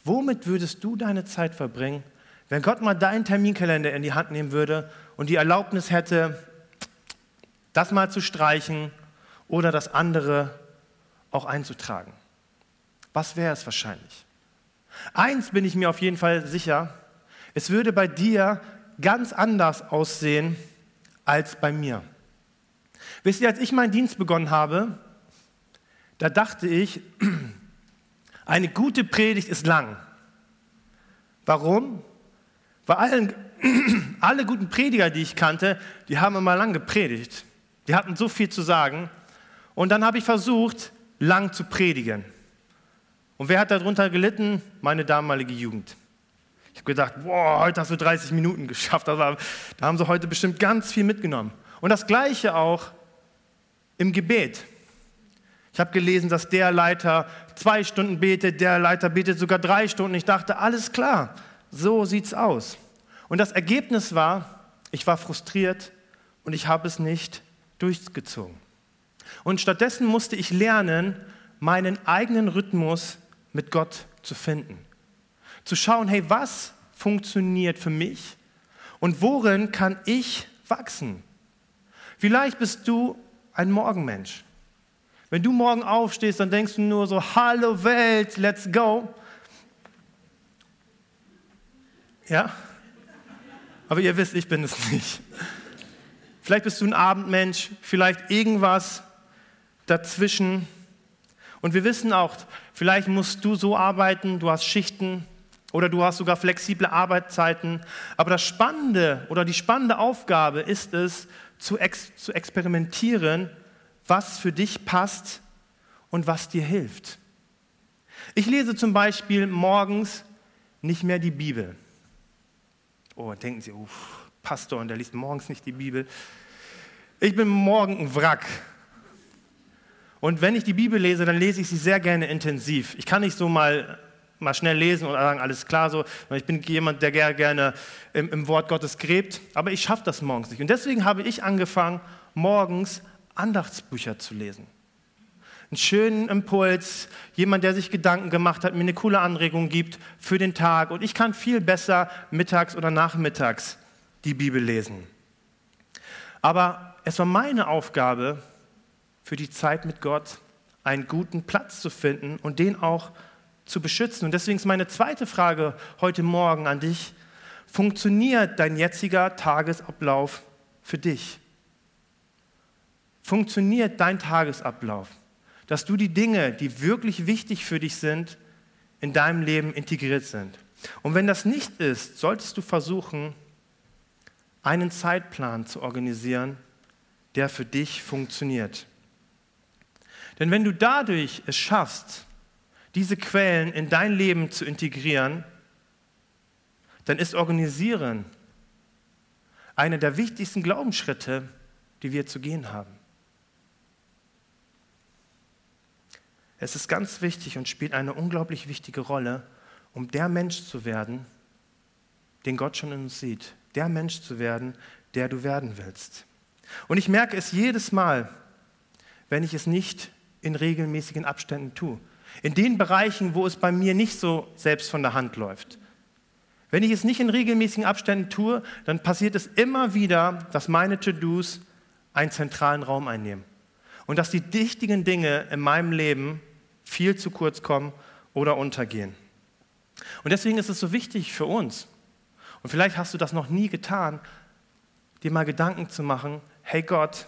Womit 0.04 0.46
würdest 0.46 0.84
du 0.84 0.94
deine 0.94 1.24
Zeit 1.24 1.54
verbringen, 1.54 2.04
wenn 2.48 2.62
Gott 2.62 2.80
mal 2.80 2.94
deinen 2.94 3.24
Terminkalender 3.24 3.92
in 3.92 4.02
die 4.02 4.12
Hand 4.12 4.30
nehmen 4.30 4.52
würde 4.52 4.90
und 5.16 5.30
die 5.30 5.34
Erlaubnis 5.34 5.90
hätte, 5.90 6.38
das 7.72 7.90
mal 7.90 8.08
zu 8.10 8.20
streichen 8.20 8.92
oder 9.48 9.72
das 9.72 9.88
andere 9.88 10.54
auch 11.32 11.44
einzutragen? 11.44 12.12
Was 13.12 13.34
wäre 13.34 13.52
es 13.52 13.66
wahrscheinlich? 13.66 14.25
Eins 15.14 15.50
bin 15.50 15.64
ich 15.64 15.74
mir 15.74 15.90
auf 15.90 16.00
jeden 16.00 16.16
Fall 16.16 16.46
sicher, 16.46 16.92
es 17.54 17.70
würde 17.70 17.92
bei 17.92 18.06
dir 18.06 18.60
ganz 19.00 19.32
anders 19.32 19.90
aussehen 19.90 20.56
als 21.24 21.56
bei 21.56 21.72
mir. 21.72 22.02
Wisst 23.22 23.40
ihr, 23.40 23.48
als 23.48 23.58
ich 23.58 23.72
meinen 23.72 23.92
Dienst 23.92 24.18
begonnen 24.18 24.50
habe, 24.50 24.98
da 26.18 26.28
dachte 26.28 26.66
ich, 26.66 27.00
eine 28.46 28.68
gute 28.68 29.04
Predigt 29.04 29.48
ist 29.48 29.66
lang. 29.66 29.96
Warum? 31.44 32.02
Weil 32.86 32.96
allen, 32.96 33.34
alle 34.20 34.46
guten 34.46 34.68
Prediger, 34.68 35.10
die 35.10 35.22
ich 35.22 35.36
kannte, 35.36 35.78
die 36.08 36.18
haben 36.18 36.36
immer 36.36 36.56
lang 36.56 36.72
gepredigt. 36.72 37.44
Die 37.88 37.94
hatten 37.94 38.16
so 38.16 38.28
viel 38.28 38.48
zu 38.48 38.62
sagen. 38.62 39.10
Und 39.74 39.90
dann 39.90 40.04
habe 40.04 40.18
ich 40.18 40.24
versucht, 40.24 40.92
lang 41.18 41.52
zu 41.52 41.64
predigen. 41.64 42.24
Und 43.38 43.48
wer 43.48 43.60
hat 43.60 43.70
darunter 43.70 44.08
gelitten? 44.10 44.62
Meine 44.80 45.04
damalige 45.04 45.52
Jugend. 45.52 45.96
Ich 46.72 46.80
habe 46.80 46.86
gedacht, 46.86 47.14
boah, 47.24 47.60
heute 47.60 47.80
hast 47.80 47.90
du 47.90 47.96
30 47.96 48.32
Minuten 48.32 48.66
geschafft. 48.68 49.08
da 49.08 49.36
haben 49.80 49.98
sie 49.98 50.06
heute 50.06 50.26
bestimmt 50.26 50.58
ganz 50.58 50.92
viel 50.92 51.04
mitgenommen. 51.04 51.52
Und 51.80 51.90
das 51.90 52.06
Gleiche 52.06 52.54
auch 52.54 52.92
im 53.98 54.12
Gebet. 54.12 54.64
Ich 55.72 55.80
habe 55.80 55.90
gelesen, 55.90 56.30
dass 56.30 56.48
der 56.48 56.72
Leiter 56.72 57.26
zwei 57.54 57.84
Stunden 57.84 58.20
betet, 58.20 58.60
der 58.60 58.78
Leiter 58.78 59.10
betet 59.10 59.38
sogar 59.38 59.58
drei 59.58 59.88
Stunden. 59.88 60.14
Ich 60.14 60.24
dachte, 60.24 60.58
alles 60.58 60.92
klar, 60.92 61.34
so 61.70 62.04
sieht's 62.04 62.32
aus. 62.32 62.78
Und 63.28 63.38
das 63.38 63.52
Ergebnis 63.52 64.14
war, 64.14 64.60
ich 64.90 65.06
war 65.06 65.18
frustriert 65.18 65.92
und 66.44 66.54
ich 66.54 66.66
habe 66.66 66.86
es 66.88 66.98
nicht 66.98 67.42
durchgezogen. 67.78 68.56
Und 69.44 69.60
stattdessen 69.60 70.06
musste 70.06 70.36
ich 70.36 70.50
lernen, 70.50 71.16
meinen 71.58 71.98
eigenen 72.06 72.48
Rhythmus 72.48 73.18
mit 73.56 73.72
Gott 73.72 74.06
zu 74.22 74.34
finden. 74.34 74.78
Zu 75.64 75.74
schauen, 75.74 76.06
hey, 76.06 76.28
was 76.28 76.72
funktioniert 76.92 77.78
für 77.78 77.90
mich 77.90 78.36
und 79.00 79.20
worin 79.20 79.72
kann 79.72 79.98
ich 80.04 80.46
wachsen? 80.68 81.24
Vielleicht 82.18 82.58
bist 82.58 82.86
du 82.86 83.18
ein 83.52 83.70
Morgenmensch. 83.70 84.44
Wenn 85.30 85.42
du 85.42 85.50
morgen 85.50 85.82
aufstehst, 85.82 86.38
dann 86.38 86.50
denkst 86.50 86.76
du 86.76 86.82
nur 86.82 87.06
so, 87.06 87.20
hallo 87.34 87.82
Welt, 87.82 88.36
let's 88.36 88.70
go. 88.70 89.12
Ja? 92.28 92.54
Aber 93.88 94.00
ihr 94.00 94.16
wisst, 94.16 94.34
ich 94.34 94.48
bin 94.48 94.62
es 94.62 94.90
nicht. 94.90 95.20
Vielleicht 96.42 96.64
bist 96.64 96.80
du 96.80 96.84
ein 96.84 96.92
Abendmensch, 96.92 97.70
vielleicht 97.80 98.30
irgendwas 98.30 99.02
dazwischen. 99.86 100.68
Und 101.60 101.74
wir 101.74 101.84
wissen 101.84 102.12
auch, 102.12 102.36
vielleicht 102.72 103.08
musst 103.08 103.44
du 103.44 103.54
so 103.54 103.76
arbeiten, 103.76 104.38
du 104.38 104.50
hast 104.50 104.64
Schichten 104.64 105.24
oder 105.72 105.88
du 105.88 106.02
hast 106.02 106.18
sogar 106.18 106.36
flexible 106.36 106.86
Arbeitszeiten. 106.86 107.82
Aber 108.16 108.30
das 108.30 108.42
Spannende 108.42 109.26
oder 109.30 109.44
die 109.44 109.54
spannende 109.54 109.98
Aufgabe 109.98 110.60
ist 110.60 110.94
es, 110.94 111.28
zu, 111.58 111.78
ex 111.78 112.14
zu 112.16 112.32
experimentieren, 112.32 113.50
was 114.06 114.38
für 114.38 114.52
dich 114.52 114.84
passt 114.84 115.40
und 116.10 116.26
was 116.26 116.48
dir 116.48 116.62
hilft. 116.62 117.18
Ich 118.34 118.46
lese 118.46 118.74
zum 118.74 118.92
Beispiel 118.92 119.46
morgens 119.46 120.24
nicht 120.82 121.02
mehr 121.02 121.18
die 121.18 121.30
Bibel. 121.30 121.74
Oh, 123.14 123.32
denken 123.34 123.60
Sie, 123.60 123.72
uff, 123.72 124.30
Pastor, 124.42 124.80
und 124.80 124.88
der 124.88 124.96
liest 124.96 125.14
morgens 125.14 125.48
nicht 125.48 125.64
die 125.66 125.72
Bibel. 125.72 126.06
Ich 127.18 127.34
bin 127.34 127.48
morgen 127.48 127.98
ein 127.98 128.14
Wrack. 128.14 128.46
Und 130.20 130.40
wenn 130.40 130.54
ich 130.54 130.64
die 130.64 130.72
Bibel 130.72 131.00
lese, 131.00 131.24
dann 131.24 131.38
lese 131.38 131.60
ich 131.60 131.68
sie 131.68 131.76
sehr 131.76 132.00
gerne 132.00 132.26
intensiv. 132.26 132.94
Ich 132.98 133.06
kann 133.06 133.22
nicht 133.22 133.36
so 133.36 133.48
mal, 133.48 133.98
mal 134.38 134.54
schnell 134.54 134.76
lesen 134.76 135.06
und 135.06 135.14
sagen, 135.14 135.40
alles 135.40 135.66
klar 135.66 135.90
so. 135.90 136.04
Ich 136.30 136.44
bin 136.44 136.62
jemand, 136.62 137.02
der 137.02 137.12
gerne 137.12 137.74
im, 138.12 138.30
im 138.30 138.48
Wort 138.48 138.68
Gottes 138.68 138.98
gräbt, 138.98 139.40
aber 139.54 139.72
ich 139.72 139.82
schaffe 139.82 140.02
das 140.04 140.22
morgens 140.22 140.50
nicht. 140.50 140.60
Und 140.60 140.68
deswegen 140.68 141.04
habe 141.04 141.22
ich 141.22 141.42
angefangen, 141.42 142.00
morgens 142.34 143.02
Andachtsbücher 143.34 144.18
zu 144.18 144.34
lesen. 144.34 144.66
Einen 145.70 145.78
schönen 145.78 146.28
Impuls, 146.28 147.08
jemand, 147.34 147.64
der 147.64 147.74
sich 147.74 147.90
Gedanken 147.90 148.30
gemacht 148.30 148.64
hat, 148.64 148.74
mir 148.74 148.80
eine 148.80 148.94
coole 148.94 149.18
Anregung 149.18 149.68
gibt 149.68 149.98
für 150.18 150.38
den 150.38 150.54
Tag. 150.54 150.92
Und 150.92 151.02
ich 151.02 151.12
kann 151.12 151.34
viel 151.34 151.60
besser 151.60 152.08
mittags 152.30 152.76
oder 152.76 152.90
nachmittags 152.90 153.76
die 154.24 154.34
Bibel 154.34 154.62
lesen. 154.62 155.04
Aber 156.40 156.94
es 157.04 157.18
war 157.18 157.26
meine 157.26 157.66
Aufgabe, 157.66 158.42
für 159.26 159.34
die 159.34 159.50
Zeit 159.50 159.86
mit 159.86 160.00
Gott 160.00 160.38
einen 160.84 161.08
guten 161.08 161.42
Platz 161.42 161.80
zu 161.80 161.90
finden 161.90 162.36
und 162.44 162.60
den 162.60 162.80
auch 162.80 163.10
zu 163.64 163.80
beschützen. 163.80 164.26
Und 164.26 164.30
deswegen 164.30 164.54
ist 164.54 164.66
meine 164.66 164.86
zweite 164.86 165.26
Frage 165.26 165.74
heute 166.00 166.22
Morgen 166.22 166.68
an 166.68 166.78
dich, 166.78 167.12
funktioniert 167.66 168.60
dein 168.60 168.76
jetziger 168.76 169.34
Tagesablauf 169.34 170.44
für 170.80 170.96
dich? 170.96 171.40
Funktioniert 173.20 173.98
dein 173.98 174.20
Tagesablauf, 174.20 175.08
dass 175.66 175.84
du 175.84 175.96
die 175.96 176.14
Dinge, 176.14 176.52
die 176.52 176.80
wirklich 176.80 177.26
wichtig 177.26 177.64
für 177.64 177.80
dich 177.80 177.96
sind, 177.96 178.38
in 179.00 179.12
deinem 179.12 179.42
Leben 179.42 179.74
integriert 179.74 180.22
sind? 180.22 180.56
Und 181.02 181.14
wenn 181.14 181.26
das 181.26 181.44
nicht 181.44 181.80
ist, 181.80 182.18
solltest 182.18 182.56
du 182.58 182.62
versuchen, 182.62 183.34
einen 184.62 184.92
Zeitplan 184.92 185.66
zu 185.66 185.82
organisieren, 185.82 186.58
der 187.34 187.48
für 187.48 187.64
dich 187.64 188.04
funktioniert. 188.04 188.86
Denn 190.38 190.50
wenn 190.50 190.64
du 190.64 190.72
dadurch 190.72 191.42
es 191.46 191.56
schaffst, 191.56 192.26
diese 192.94 193.16
Quellen 193.16 193.72
in 193.72 193.88
dein 193.88 194.12
Leben 194.12 194.50
zu 194.50 194.64
integrieren, 194.64 195.44
dann 197.04 197.18
ist 197.18 197.34
Organisieren 197.34 198.24
einer 199.74 199.98
der 199.98 200.16
wichtigsten 200.16 200.62
Glaubensschritte, 200.62 201.48
die 202.02 202.12
wir 202.12 202.26
zu 202.26 202.40
gehen 202.40 202.72
haben. 202.72 202.90
Es 206.58 206.74
ist 206.74 206.88
ganz 206.88 207.20
wichtig 207.20 207.58
und 207.58 207.68
spielt 207.68 207.92
eine 207.92 208.14
unglaublich 208.14 208.66
wichtige 208.66 209.02
Rolle, 209.02 209.46
um 209.92 210.08
der 210.10 210.28
Mensch 210.28 210.64
zu 210.64 210.84
werden, 210.84 211.26
den 212.46 212.56
Gott 212.56 212.76
schon 212.76 212.92
in 212.92 213.02
uns 213.02 213.20
sieht. 213.20 213.54
Der 213.74 213.88
Mensch 213.88 214.22
zu 214.22 214.38
werden, 214.38 214.74
der 215.14 215.28
du 215.28 215.42
werden 215.42 215.76
willst. 215.76 216.24
Und 216.88 216.96
ich 216.96 217.08
merke 217.08 217.36
es 217.36 217.52
jedes 217.52 217.92
Mal, 217.92 218.30
wenn 219.28 219.42
ich 219.42 219.52
es 219.52 219.66
nicht 219.66 220.10
in 220.46 220.54
regelmäßigen 220.54 221.24
Abständen 221.24 221.74
tue. 221.74 221.98
In 222.42 222.54
den 222.54 222.78
Bereichen, 222.78 223.34
wo 223.34 223.46
es 223.46 223.56
bei 223.56 223.72
mir 223.72 223.94
nicht 223.94 224.18
so 224.18 224.48
selbst 224.56 224.90
von 224.90 225.02
der 225.02 225.14
Hand 225.14 225.36
läuft. 225.36 225.78
Wenn 226.70 226.82
ich 226.82 226.90
es 226.90 227.04
nicht 227.04 227.20
in 227.20 227.30
regelmäßigen 227.30 227.84
Abständen 227.84 228.30
tue, 228.30 228.62
dann 228.84 229.02
passiert 229.02 229.34
es 229.34 229.46
immer 229.46 229.94
wieder, 229.94 230.46
dass 230.52 230.68
meine 230.68 230.98
To-Dos 230.98 231.60
einen 232.12 232.30
zentralen 232.30 232.82
Raum 232.82 233.08
einnehmen. 233.08 233.44
Und 234.06 234.18
dass 234.18 234.30
die 234.30 234.42
wichtigen 234.52 235.04
Dinge 235.04 235.46
in 235.50 235.60
meinem 235.60 235.92
Leben 235.92 236.40
viel 236.84 237.16
zu 237.16 237.30
kurz 237.30 237.62
kommen 237.62 237.92
oder 238.34 238.56
untergehen. 238.56 239.14
Und 240.24 240.30
deswegen 240.30 240.58
ist 240.58 240.68
es 240.68 240.80
so 240.80 240.92
wichtig 240.92 241.32
für 241.32 241.46
uns, 241.46 241.88
und 242.62 242.70
vielleicht 242.70 242.96
hast 242.96 243.14
du 243.14 243.18
das 243.18 243.32
noch 243.32 243.48
nie 243.48 243.68
getan, 243.68 244.18
dir 245.22 245.30
mal 245.30 245.44
Gedanken 245.44 245.88
zu 245.88 246.02
machen, 246.02 246.40
hey 246.62 246.82
Gott, 246.82 247.26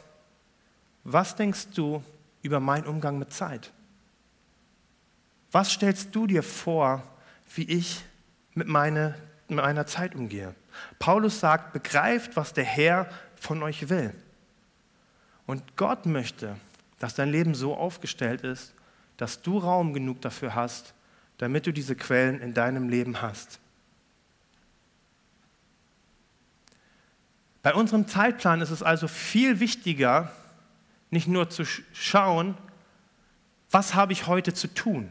was 1.05 1.37
denkst 1.37 1.69
du 1.75 2.03
über 2.43 2.61
meinen 2.61 2.87
Umgang 2.87 3.19
mit 3.19 3.33
Zeit? 3.33 3.73
Was 5.51 5.73
stellst 5.73 6.15
du 6.15 6.27
dir 6.27 6.43
vor, 6.43 7.03
wie 7.55 7.65
ich 7.65 8.05
mit, 8.55 8.69
meine, 8.69 9.15
mit 9.49 9.57
meiner 9.57 9.87
Zeit 9.87 10.15
umgehe? 10.15 10.55
Paulus 10.99 11.41
sagt, 11.41 11.73
begreift, 11.73 12.37
was 12.37 12.53
der 12.53 12.65
Herr 12.65 13.09
von 13.37 13.63
euch 13.63 13.89
will. 13.89 14.15
Und 15.47 15.77
Gott 15.77 16.05
möchte, 16.07 16.57
dass 16.99 17.15
dein 17.15 17.31
Leben 17.31 17.55
so 17.55 17.75
aufgestellt 17.75 18.43
ist, 18.43 18.75
dass 19.17 19.43
du 19.43 19.59
Raum 19.59 19.95
genug 19.95 20.21
dafür 20.21 20.55
hast, 20.55 20.95
damit 21.39 21.67
du 21.67 21.73
diese 21.73 21.97
Quellen 21.97 22.41
in 22.41 22.53
deinem 22.53 22.89
Leben 22.89 23.23
hast. 23.23 23.59
Bei 27.63 27.75
unserem 27.75 28.07
Zeitplan 28.07 28.61
ist 28.61 28.71
es 28.71 28.83
also 28.83 29.09
viel 29.09 29.61
wichtiger, 29.61 30.33
nicht 31.11 31.29
nur 31.29 31.51
zu 31.51 31.65
schauen, 31.93 32.57
was 33.71 33.95
habe 33.95 34.13
ich 34.13 34.27
heute 34.27 34.55
zu 34.55 34.73
tun. 34.73 35.09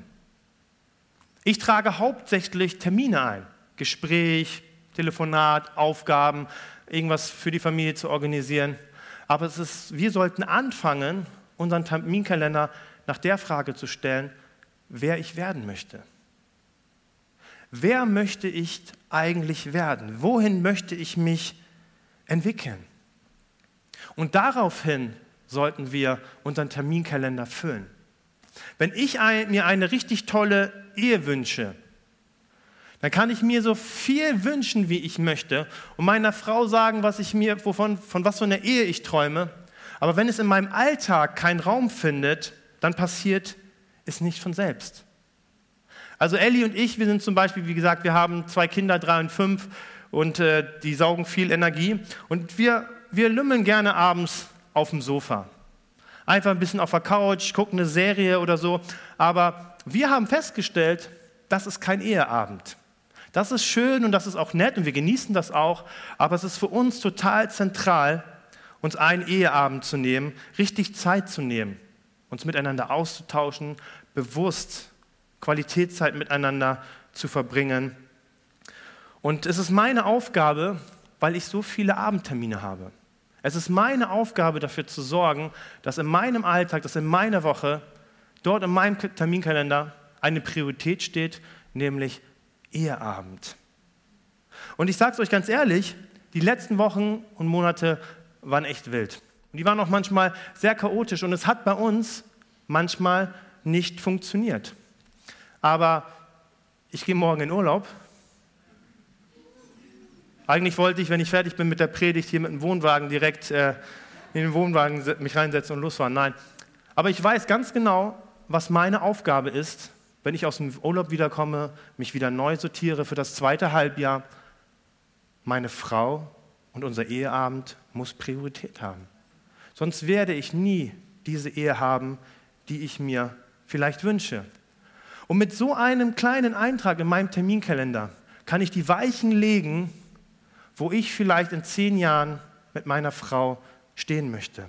Ich 1.43 1.60
trage 1.60 1.99
hauptsächlich 1.99 2.79
Termine 2.79 3.21
ein, 3.21 3.47
Gespräch, 3.77 4.63
Telefonat, 4.95 5.77
Aufgaben, 5.77 6.47
irgendwas 6.89 7.29
für 7.29 7.51
die 7.51 7.60
Familie 7.60 7.93
zu 7.93 8.10
organisieren. 8.10 8.75
Aber 9.27 9.45
es 9.45 9.57
ist, 9.57 9.95
wir 9.95 10.12
sollten 10.12 10.43
anfangen, 10.43 11.25
unseren 11.55 11.86
Terminkalender 11.86 12.69
nach 13.05 13.17
der 13.17 13.38
Frage 13.38 13.75
zu 13.75 13.88
stellen, 13.88 14.31
wer 14.89 15.17
ich 15.17 15.36
werden 15.36 15.65
möchte. 15.65 16.01
Wer 17.71 18.05
möchte 18.05 18.47
ich 18.47 18.81
eigentlich 19.10 19.73
werden? 19.73 20.21
Wohin 20.21 20.62
möchte 20.62 20.95
ich 20.95 21.17
mich 21.17 21.62
entwickeln? 22.25 22.83
Und 24.15 24.36
daraufhin 24.36 25.13
sollten 25.47 25.91
wir 25.91 26.19
unseren 26.43 26.69
Terminkalender 26.69 27.45
füllen. 27.45 27.88
Wenn 28.77 28.91
ich 28.93 29.17
mir 29.49 29.65
eine 29.65 29.91
richtig 29.91 30.25
tolle 30.25 30.71
Ehe 30.95 31.25
wünsche, 31.25 31.75
dann 33.01 33.12
kann 33.12 33.29
ich 33.29 33.41
mir 33.41 33.62
so 33.62 33.75
viel 33.75 34.43
wünschen, 34.43 34.89
wie 34.89 34.99
ich 34.99 35.19
möchte, 35.19 35.67
und 35.97 36.05
meiner 36.05 36.33
Frau 36.33 36.65
sagen, 36.65 37.03
was 37.03 37.19
ich 37.19 37.33
mir, 37.33 37.63
wovon, 37.63 37.97
von 37.97 38.25
was 38.25 38.39
für 38.39 38.45
einer 38.45 38.63
Ehe 38.63 38.83
ich 38.83 39.03
träume. 39.03 39.49
Aber 39.99 40.15
wenn 40.15 40.27
es 40.27 40.39
in 40.39 40.47
meinem 40.47 40.71
Alltag 40.71 41.36
keinen 41.36 41.60
Raum 41.60 41.89
findet, 41.89 42.53
dann 42.79 42.93
passiert 42.93 43.55
es 44.05 44.21
nicht 44.21 44.39
von 44.39 44.53
selbst. 44.53 45.03
Also 46.19 46.36
Ellie 46.38 46.65
und 46.65 46.75
ich, 46.75 46.97
wir 46.97 47.05
sind 47.05 47.21
zum 47.21 47.36
Beispiel, 47.36 47.67
wie 47.67 47.75
gesagt, 47.75 48.03
wir 48.03 48.13
haben 48.13 48.47
zwei 48.47 48.67
Kinder, 48.67 48.97
drei 48.97 49.19
und 49.19 49.31
fünf, 49.31 49.67
und 50.10 50.39
äh, 50.39 50.65
die 50.81 50.95
saugen 50.95 51.25
viel 51.25 51.51
Energie. 51.51 51.99
Und 52.29 52.57
wir, 52.57 52.89
wir 53.12 53.29
lümmeln 53.29 53.63
gerne 53.63 53.93
abends 53.93 54.47
auf 54.77 54.91
dem 54.91 55.01
Sofa. 55.01 55.49
Einfach 56.25 56.51
ein 56.51 56.59
bisschen 56.59 56.79
auf 56.79 56.91
der 56.91 57.01
Couch, 57.01 57.53
gucken 57.53 57.79
eine 57.79 57.87
Serie 57.87 58.39
oder 58.39 58.57
so. 58.57 58.79
Aber 59.17 59.75
wir 59.85 60.09
haben 60.09 60.27
festgestellt, 60.27 61.09
das 61.49 61.65
ist 61.65 61.79
kein 61.79 61.99
Eheabend. 61.99 62.77
Das 63.31 63.51
ist 63.51 63.65
schön 63.65 64.05
und 64.05 64.11
das 64.11 64.27
ist 64.27 64.35
auch 64.35 64.53
nett 64.53 64.77
und 64.77 64.85
wir 64.85 64.91
genießen 64.91 65.33
das 65.33 65.51
auch, 65.51 65.83
aber 66.17 66.35
es 66.35 66.43
ist 66.43 66.57
für 66.57 66.67
uns 66.67 66.99
total 66.99 67.49
zentral, 67.51 68.23
uns 68.81 68.95
einen 68.95 69.27
Eheabend 69.27 69.83
zu 69.83 69.97
nehmen, 69.97 70.33
richtig 70.57 70.95
Zeit 70.95 71.29
zu 71.29 71.41
nehmen, 71.41 71.79
uns 72.29 72.45
miteinander 72.45 72.91
auszutauschen, 72.91 73.75
bewusst 74.13 74.91
Qualitätszeit 75.41 76.15
miteinander 76.15 76.81
zu 77.13 77.27
verbringen. 77.27 77.95
Und 79.21 79.45
es 79.45 79.57
ist 79.57 79.71
meine 79.71 80.05
Aufgabe, 80.05 80.79
weil 81.19 81.35
ich 81.35 81.45
so 81.45 81.61
viele 81.61 81.97
Abendtermine 81.97 82.61
habe. 82.61 82.91
Es 83.47 83.55
ist 83.55 83.69
meine 83.69 84.12
Aufgabe, 84.12 84.60
dafür 84.60 84.88
zu 84.88 85.01
sorgen, 85.01 85.53
dass 85.81 85.97
in 85.97 86.05
meinem 86.05 86.43
Alltag, 86.43 86.81
dass 86.81 86.97
in 86.97 87.05
meiner 87.05 87.43
Woche, 87.43 87.81
dort 88.43 88.62
in 88.62 88.69
meinem 88.69 88.97
Terminkalender 88.97 89.93
eine 90.19 90.41
Priorität 90.41 91.01
steht, 91.01 91.41
nämlich 91.73 92.19
Eheabend. 92.73 93.55
Und 94.75 94.89
ich 94.89 94.97
sage 94.97 95.13
es 95.13 95.19
euch 95.21 95.29
ganz 95.29 95.47
ehrlich, 95.47 95.95
die 96.33 96.41
letzten 96.41 96.77
Wochen 96.77 97.23
und 97.36 97.47
Monate 97.47 98.01
waren 98.41 98.65
echt 98.65 98.91
wild. 98.91 99.21
Und 99.53 99.60
die 99.60 99.65
waren 99.65 99.79
auch 99.79 99.88
manchmal 99.88 100.33
sehr 100.53 100.75
chaotisch 100.75 101.23
und 101.23 101.31
es 101.31 101.47
hat 101.47 101.63
bei 101.63 101.71
uns 101.71 102.25
manchmal 102.67 103.33
nicht 103.63 104.01
funktioniert. 104.01 104.75
Aber 105.62 106.05
ich 106.91 107.05
gehe 107.05 107.15
morgen 107.15 107.39
in 107.39 107.51
Urlaub. 107.51 107.88
Eigentlich 110.47 110.77
wollte 110.77 111.01
ich, 111.01 111.10
wenn 111.10 111.19
ich 111.19 111.29
fertig 111.29 111.57
bin 111.57 111.67
mit 111.67 111.81
der 111.81 111.88
Predigt, 111.88 112.29
hier 112.29 112.39
mit 112.39 112.51
dem 112.51 112.62
Wohnwagen 112.62 113.10
direkt 113.10 113.51
äh, 113.51 113.71
in 114.33 114.43
den 114.43 114.53
Wohnwagen 114.53 115.03
mich 115.19 115.36
reinsetzen 115.36 115.75
und 115.75 115.81
losfahren. 115.81 116.13
Nein. 116.13 116.33
Aber 116.95 117.10
ich 117.10 117.21
weiß 117.21 117.47
ganz 117.47 117.73
genau, 117.73 118.17
was 118.47 118.69
meine 118.69 119.01
Aufgabe 119.01 119.49
ist, 119.49 119.91
wenn 120.23 120.36
ich 120.36 120.45
aus 120.45 120.57
dem 120.57 120.73
Urlaub 120.81 121.12
wiederkomme, 121.12 121.71
mich 121.97 122.13
wieder 122.13 122.31
neu 122.31 122.55
sortiere 122.55 123.03
für 123.03 123.15
das 123.15 123.36
zweite 123.36 123.73
Halbjahr. 123.73 124.23
Meine 125.43 125.67
Frau 125.67 126.29
und 126.71 126.86
unser 126.86 127.05
Eheabend 127.05 127.75
muss 127.91 128.13
Priorität 128.13 128.81
haben. 128.81 129.07
Sonst 129.73 130.07
werde 130.07 130.33
ich 130.33 130.53
nie 130.53 130.93
diese 131.25 131.49
Ehe 131.49 131.79
haben, 131.79 132.17
die 132.69 132.86
ich 132.86 132.99
mir 132.99 133.36
vielleicht 133.65 134.05
wünsche. 134.05 134.45
Und 135.27 135.38
mit 135.38 135.53
so 135.53 135.73
einem 135.73 136.15
kleinen 136.15 136.53
Eintrag 136.53 136.99
in 136.99 137.07
meinem 137.07 137.31
Terminkalender 137.31 138.12
kann 138.45 138.62
ich 138.62 138.71
die 138.71 138.88
Weichen 138.88 139.31
legen, 139.31 139.93
wo 140.77 140.91
ich 140.91 141.11
vielleicht 141.11 141.51
in 141.51 141.63
zehn 141.63 141.97
Jahren 141.97 142.39
mit 142.73 142.85
meiner 142.85 143.11
Frau 143.11 143.61
stehen 143.95 144.31
möchte. 144.31 144.65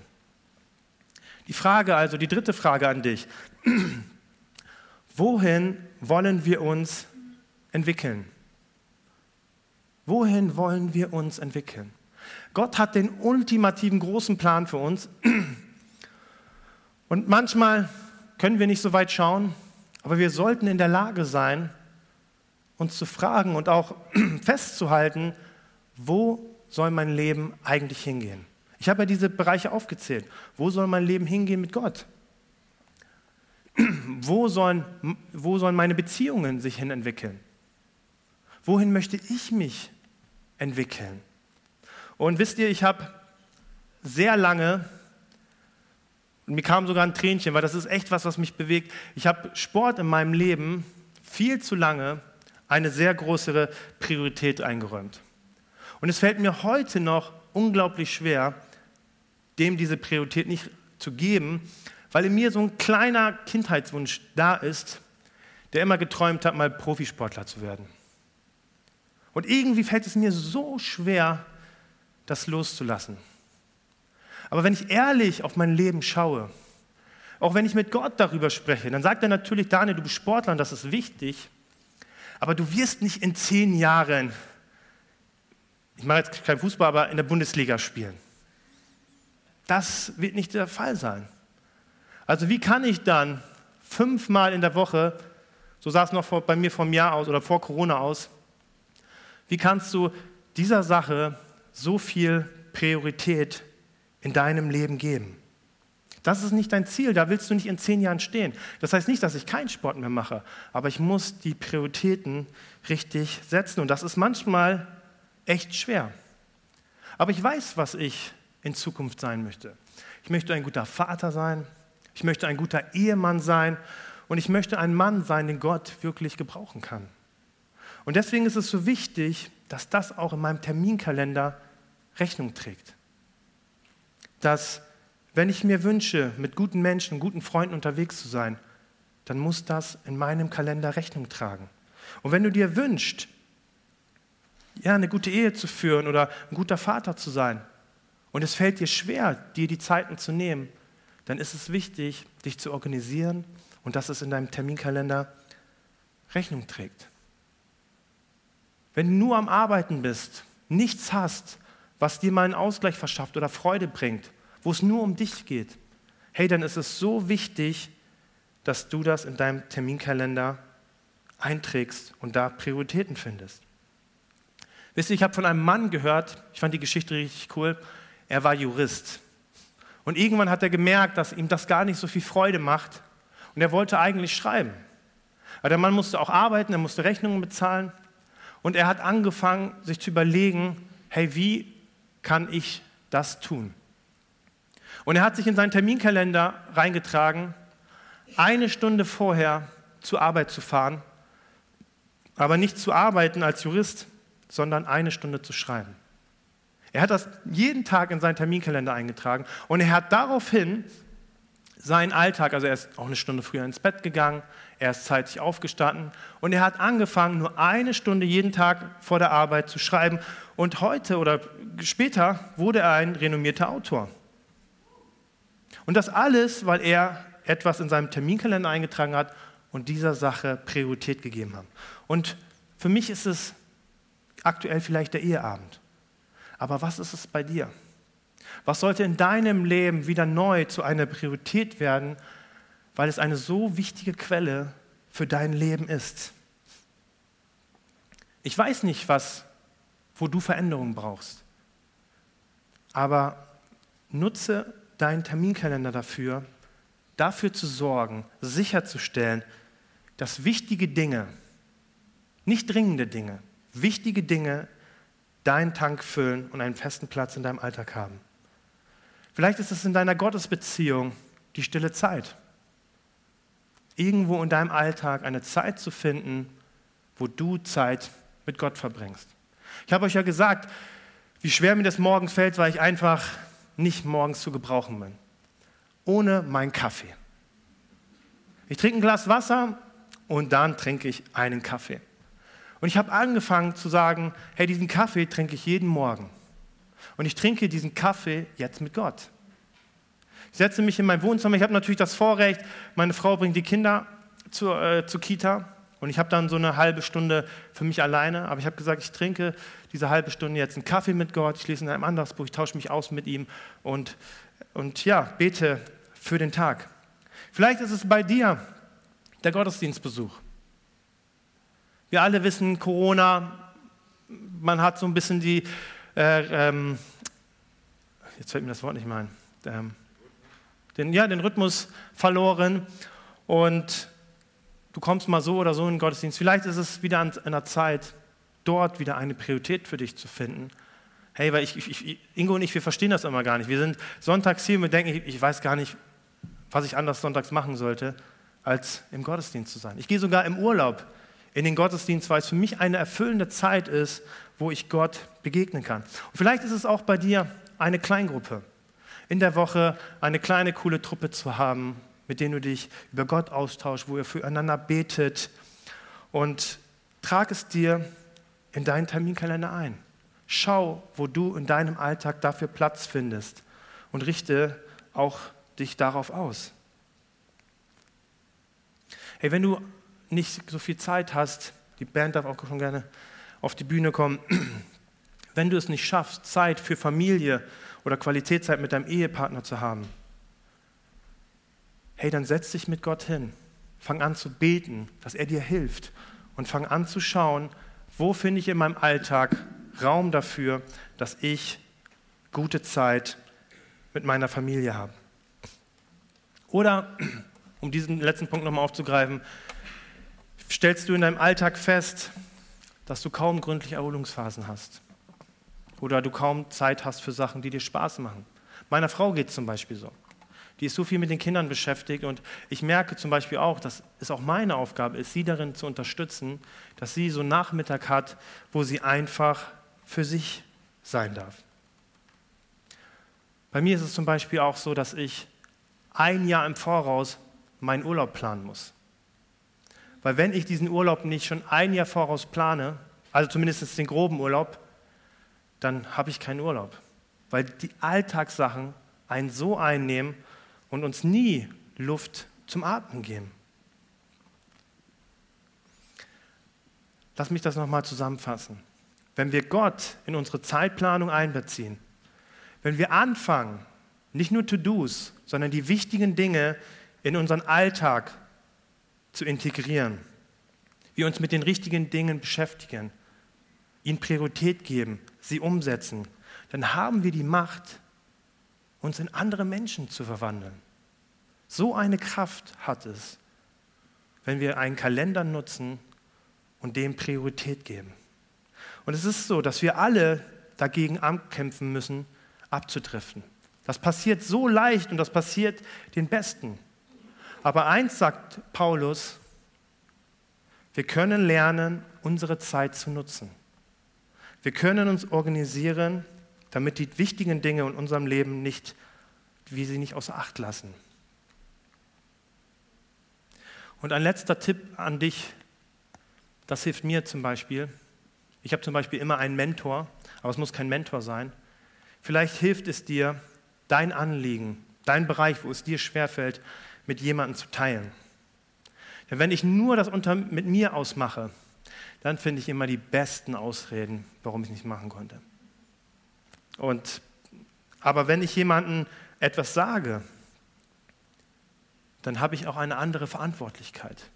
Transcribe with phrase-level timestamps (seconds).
[1.46, 3.28] Die Frage also, die dritte Frage an dich.
[5.16, 7.06] Wohin wollen wir uns
[7.72, 8.26] entwickeln?
[10.06, 11.92] Wohin wollen wir uns entwickeln?
[12.54, 15.08] Gott hat den ultimativen großen Plan für uns.
[17.08, 17.88] Und manchmal
[18.38, 19.54] können wir nicht so weit schauen,
[20.02, 21.70] aber wir sollten in der Lage sein,
[22.78, 23.94] uns zu fragen und auch
[24.42, 25.34] festzuhalten,
[25.98, 28.46] wo soll mein Leben eigentlich hingehen?
[28.78, 30.24] Ich habe ja diese Bereiche aufgezählt.
[30.56, 32.06] Wo soll mein Leben hingehen mit Gott?
[34.20, 34.84] Wo sollen,
[35.32, 37.38] wo sollen meine Beziehungen sich hin entwickeln?
[38.64, 39.90] Wohin möchte ich mich
[40.58, 41.20] entwickeln?
[42.16, 43.08] Und wisst ihr, ich habe
[44.02, 44.84] sehr lange,
[46.46, 48.92] mir kam sogar ein Tränchen, weil das ist echt was, was mich bewegt.
[49.14, 50.84] Ich habe Sport in meinem Leben
[51.22, 52.20] viel zu lange
[52.66, 55.20] eine sehr größere Priorität eingeräumt.
[56.00, 58.54] Und es fällt mir heute noch unglaublich schwer,
[59.58, 61.68] dem diese Priorität nicht zu geben,
[62.12, 65.00] weil in mir so ein kleiner Kindheitswunsch da ist,
[65.72, 67.86] der immer geträumt hat, mal Profisportler zu werden.
[69.32, 71.44] Und irgendwie fällt es mir so schwer,
[72.26, 73.16] das loszulassen.
[74.50, 76.50] Aber wenn ich ehrlich auf mein Leben schaue,
[77.40, 80.52] auch wenn ich mit Gott darüber spreche, dann sagt er natürlich, Daniel, du bist Sportler
[80.52, 81.48] und das ist wichtig,
[82.40, 84.32] aber du wirst nicht in zehn Jahren,
[85.98, 88.14] ich mache jetzt kein Fußball, aber in der Bundesliga spielen.
[89.66, 91.28] Das wird nicht der Fall sein.
[92.26, 93.42] Also wie kann ich dann
[93.82, 95.18] fünfmal in der Woche,
[95.80, 98.30] so sah es noch vor, bei mir vom Jahr aus oder vor Corona aus,
[99.48, 100.10] wie kannst du
[100.56, 101.36] dieser Sache
[101.72, 103.64] so viel Priorität
[104.20, 105.36] in deinem Leben geben?
[106.22, 108.52] Das ist nicht dein Ziel, da willst du nicht in zehn Jahren stehen.
[108.80, 112.46] Das heißt nicht, dass ich keinen Sport mehr mache, aber ich muss die Prioritäten
[112.88, 114.86] richtig setzen und das ist manchmal
[115.48, 116.12] echt schwer.
[117.16, 118.32] Aber ich weiß, was ich
[118.62, 119.76] in Zukunft sein möchte.
[120.22, 121.66] Ich möchte ein guter Vater sein,
[122.14, 123.76] ich möchte ein guter Ehemann sein
[124.28, 127.08] und ich möchte ein Mann sein, den Gott wirklich gebrauchen kann.
[128.04, 131.60] Und deswegen ist es so wichtig, dass das auch in meinem Terminkalender
[132.16, 132.94] Rechnung trägt.
[134.40, 134.82] Dass
[135.34, 138.58] wenn ich mir wünsche, mit guten Menschen, guten Freunden unterwegs zu sein,
[139.24, 141.68] dann muss das in meinem Kalender Rechnung tragen.
[142.22, 143.28] Und wenn du dir wünschst,
[144.82, 147.60] ja, eine gute Ehe zu führen oder ein guter Vater zu sein,
[148.32, 150.68] und es fällt dir schwer, dir die Zeiten zu nehmen,
[151.24, 153.44] dann ist es wichtig, dich zu organisieren
[153.84, 155.32] und dass es in deinem Terminkalender
[156.34, 157.08] Rechnung trägt.
[158.94, 161.58] Wenn du nur am Arbeiten bist, nichts hast,
[161.98, 164.30] was dir mal einen Ausgleich verschafft oder Freude bringt,
[164.62, 165.78] wo es nur um dich geht,
[166.32, 167.90] hey, dann ist es so wichtig,
[168.64, 170.58] dass du das in deinem Terminkalender
[171.38, 173.62] einträgst und da Prioritäten findest.
[174.98, 177.78] Wisst ihr, ich habe von einem Mann gehört, ich fand die Geschichte richtig cool,
[178.26, 179.20] er war Jurist.
[180.02, 183.00] Und irgendwann hat er gemerkt, dass ihm das gar nicht so viel Freude macht.
[183.54, 184.72] Und er wollte eigentlich schreiben.
[185.60, 187.92] Aber der Mann musste auch arbeiten, er musste Rechnungen bezahlen.
[188.62, 190.76] Und er hat angefangen, sich zu überlegen,
[191.10, 191.72] hey, wie
[192.22, 193.72] kann ich das tun?
[195.04, 197.54] Und er hat sich in seinen Terminkalender reingetragen,
[198.36, 199.68] eine Stunde vorher
[200.00, 201.02] zur Arbeit zu fahren,
[202.34, 204.08] aber nicht zu arbeiten als Jurist,
[204.48, 205.94] sondern eine Stunde zu schreiben.
[206.92, 210.84] Er hat das jeden Tag in seinen Terminkalender eingetragen und er hat daraufhin
[211.76, 214.42] seinen Alltag, also er ist auch eine Stunde früher ins Bett gegangen,
[214.78, 219.30] er ist zeitig aufgestanden und er hat angefangen, nur eine Stunde jeden Tag vor der
[219.30, 220.18] Arbeit zu schreiben.
[220.56, 221.40] Und heute oder
[221.80, 224.08] später wurde er ein renommierter Autor.
[225.86, 229.34] Und das alles, weil er etwas in seinem Terminkalender eingetragen hat
[229.72, 231.64] und dieser Sache Priorität gegeben hat.
[232.06, 232.36] Und
[232.76, 233.54] für mich ist es
[234.44, 235.80] aktuell vielleicht der Eheabend.
[236.58, 237.70] Aber was ist es bei dir?
[238.64, 242.16] Was sollte in deinem Leben wieder neu zu einer Priorität werden,
[242.94, 244.72] weil es eine so wichtige Quelle
[245.10, 246.32] für dein Leben ist?
[248.42, 249.44] Ich weiß nicht, was,
[250.14, 251.44] wo du Veränderungen brauchst,
[252.92, 253.46] aber
[254.10, 256.44] nutze deinen Terminkalender dafür,
[257.16, 259.44] dafür zu sorgen, sicherzustellen,
[260.16, 261.28] dass wichtige Dinge,
[262.44, 263.40] nicht dringende Dinge,
[263.82, 264.68] wichtige Dinge
[265.44, 268.20] deinen Tank füllen und einen festen Platz in deinem Alltag haben.
[269.34, 271.12] Vielleicht ist es in deiner Gottesbeziehung
[271.56, 272.36] die stille Zeit.
[273.96, 276.48] Irgendwo in deinem Alltag eine Zeit zu finden,
[277.16, 278.10] wo du Zeit
[278.46, 279.28] mit Gott verbringst.
[279.86, 280.70] Ich habe euch ja gesagt,
[281.40, 283.24] wie schwer mir das morgens fällt, weil ich einfach
[283.76, 285.14] nicht morgens zu gebrauchen bin.
[286.04, 287.14] Ohne meinen Kaffee.
[288.68, 289.78] Ich trinke ein Glas Wasser
[290.26, 292.00] und dann trinke ich einen Kaffee.
[292.80, 296.30] Und ich habe angefangen zu sagen, hey, diesen Kaffee trinke ich jeden Morgen.
[297.16, 299.30] Und ich trinke diesen Kaffee jetzt mit Gott.
[300.52, 301.56] Ich setze mich in mein Wohnzimmer.
[301.56, 302.60] Ich habe natürlich das Vorrecht,
[302.94, 304.06] meine Frau bringt die Kinder
[304.50, 305.68] zur, äh, zur Kita.
[306.00, 308.48] Und ich habe dann so eine halbe Stunde für mich alleine.
[308.48, 309.54] Aber ich habe gesagt, ich trinke
[309.92, 311.56] diese halbe Stunde jetzt einen Kaffee mit Gott.
[311.56, 313.46] Ich lese in einem Andachtsbuch, ich tausche mich aus mit ihm
[313.82, 314.16] und,
[314.74, 315.80] und ja, bete
[316.14, 316.88] für den Tag.
[317.52, 318.60] Vielleicht ist es bei dir
[319.42, 320.38] der Gottesdienstbesuch.
[322.10, 323.52] Wir alle wissen, Corona,
[324.28, 325.62] man hat so ein bisschen die,
[326.16, 326.98] äh, ähm,
[328.38, 329.28] jetzt fällt mir das Wort nicht mehr ein,
[329.66, 329.90] ähm,
[330.96, 332.86] den, ja, den Rhythmus verloren
[333.46, 334.08] und
[334.94, 336.38] du kommst mal so oder so in den Gottesdienst.
[336.38, 338.14] Vielleicht ist es wieder an einer Zeit,
[338.64, 340.70] dort wieder eine Priorität für dich zu finden.
[341.34, 343.68] Hey, weil ich, ich, Ingo und ich, wir verstehen das immer gar nicht.
[343.68, 345.94] Wir sind sonntags hier und wir denken, ich, ich weiß gar nicht,
[346.70, 348.14] was ich anders sonntags machen sollte,
[348.62, 349.98] als im Gottesdienst zu sein.
[349.98, 351.04] Ich gehe sogar im Urlaub
[351.58, 354.22] in den Gottesdienst, weil es für mich eine erfüllende Zeit ist,
[354.60, 356.02] wo ich Gott begegnen kann.
[356.02, 358.62] Und vielleicht ist es auch bei dir eine Kleingruppe.
[359.28, 361.96] In der Woche eine kleine, coole Truppe zu haben,
[362.28, 365.50] mit denen du dich über Gott austauschst, wo ihr füreinander betet.
[366.30, 366.78] Und
[367.22, 368.04] trag es dir
[368.70, 369.98] in deinen Terminkalender ein.
[370.46, 373.64] Schau, wo du in deinem Alltag dafür Platz findest
[374.12, 374.80] und richte
[375.12, 375.40] auch
[375.80, 376.72] dich darauf aus.
[379.40, 379.80] Hey, wenn du
[380.30, 383.04] nicht so viel Zeit hast, die Band darf auch schon gerne
[383.60, 384.38] auf die Bühne kommen,
[385.54, 387.62] wenn du es nicht schaffst, Zeit für Familie
[388.04, 390.06] oder Qualitätszeit mit deinem Ehepartner zu haben,
[392.16, 393.52] hey, dann setz dich mit Gott hin.
[394.00, 396.12] Fang an zu beten, dass er dir hilft
[396.56, 397.70] und fang an zu schauen,
[398.16, 399.56] wo finde ich in meinem Alltag
[400.02, 400.82] Raum dafür,
[401.16, 401.80] dass ich
[402.52, 403.36] gute Zeit
[404.14, 405.12] mit meiner Familie habe.
[406.68, 407.16] Oder,
[407.80, 409.40] um diesen letzten Punkt nochmal aufzugreifen,
[410.70, 412.30] stellst du in deinem Alltag fest,
[413.06, 415.00] dass du kaum gründliche Erholungsphasen hast.
[416.00, 418.44] Oder du kaum Zeit hast für Sachen, die dir Spaß machen.
[418.90, 420.12] Meiner Frau geht es zum Beispiel so.
[420.80, 424.02] Die ist so viel mit den Kindern beschäftigt und ich merke zum Beispiel auch, dass
[424.20, 426.60] es auch meine Aufgabe ist, sie darin zu unterstützen,
[426.96, 428.36] dass sie so einen Nachmittag hat,
[428.70, 429.66] wo sie einfach
[430.04, 430.62] für sich
[431.02, 431.64] sein darf.
[433.72, 435.48] Bei mir ist es zum Beispiel auch so, dass ich
[436.12, 437.38] ein Jahr im Voraus
[437.80, 438.92] meinen Urlaub planen muss.
[440.22, 442.98] Weil wenn ich diesen Urlaub nicht schon ein Jahr voraus plane,
[443.32, 444.78] also zumindest den groben Urlaub,
[445.80, 446.96] dann habe ich keinen Urlaub.
[447.50, 448.94] Weil die Alltagssachen
[449.28, 450.34] einen so einnehmen
[450.90, 453.50] und uns nie Luft zum Atmen geben.
[457.36, 458.80] Lass mich das nochmal zusammenfassen.
[459.36, 461.98] Wenn wir Gott in unsere Zeitplanung einbeziehen,
[462.82, 463.78] wenn wir anfangen,
[464.32, 466.76] nicht nur To-Dos, sondern die wichtigen Dinge
[467.22, 468.32] in unseren Alltag
[469.38, 470.18] zu integrieren,
[471.14, 473.12] wir uns mit den richtigen Dingen beschäftigen,
[474.02, 476.26] ihnen Priorität geben, sie umsetzen,
[476.70, 478.00] dann haben wir die Macht,
[479.00, 480.74] uns in andere Menschen zu verwandeln.
[481.68, 483.38] So eine Kraft hat es,
[484.44, 486.00] wenn wir einen Kalender nutzen
[486.80, 488.12] und dem Priorität geben.
[489.06, 490.44] Und es ist so, dass wir alle
[490.78, 492.26] dagegen ankämpfen müssen,
[492.70, 493.44] abzudriften.
[493.84, 495.80] Das passiert so leicht und das passiert
[496.16, 496.76] den Besten.
[497.62, 499.38] Aber eins sagt Paulus,
[500.94, 503.50] wir können lernen, unsere Zeit zu nutzen.
[504.62, 506.24] Wir können uns organisieren,
[506.70, 508.94] damit die wichtigen Dinge in unserem Leben nicht,
[509.66, 510.92] wie sie nicht außer Acht lassen.
[514.00, 515.52] Und ein letzter Tipp an dich,
[516.66, 517.88] das hilft mir zum Beispiel.
[518.62, 520.06] Ich habe zum Beispiel immer einen Mentor,
[520.40, 521.52] aber es muss kein Mentor sein.
[522.22, 523.40] Vielleicht hilft es dir,
[523.88, 526.60] dein Anliegen, dein Bereich, wo es dir schwerfällt,
[527.08, 528.12] mit jemandem zu teilen.
[529.30, 531.50] Denn wenn ich nur das unter, mit mir ausmache,
[532.20, 535.40] dann finde ich immer die besten Ausreden, warum ich es nicht machen konnte.
[536.76, 537.20] Und,
[538.00, 539.06] aber wenn ich jemandem
[539.40, 540.22] etwas sage,
[542.22, 544.30] dann habe ich auch eine andere Verantwortlichkeit.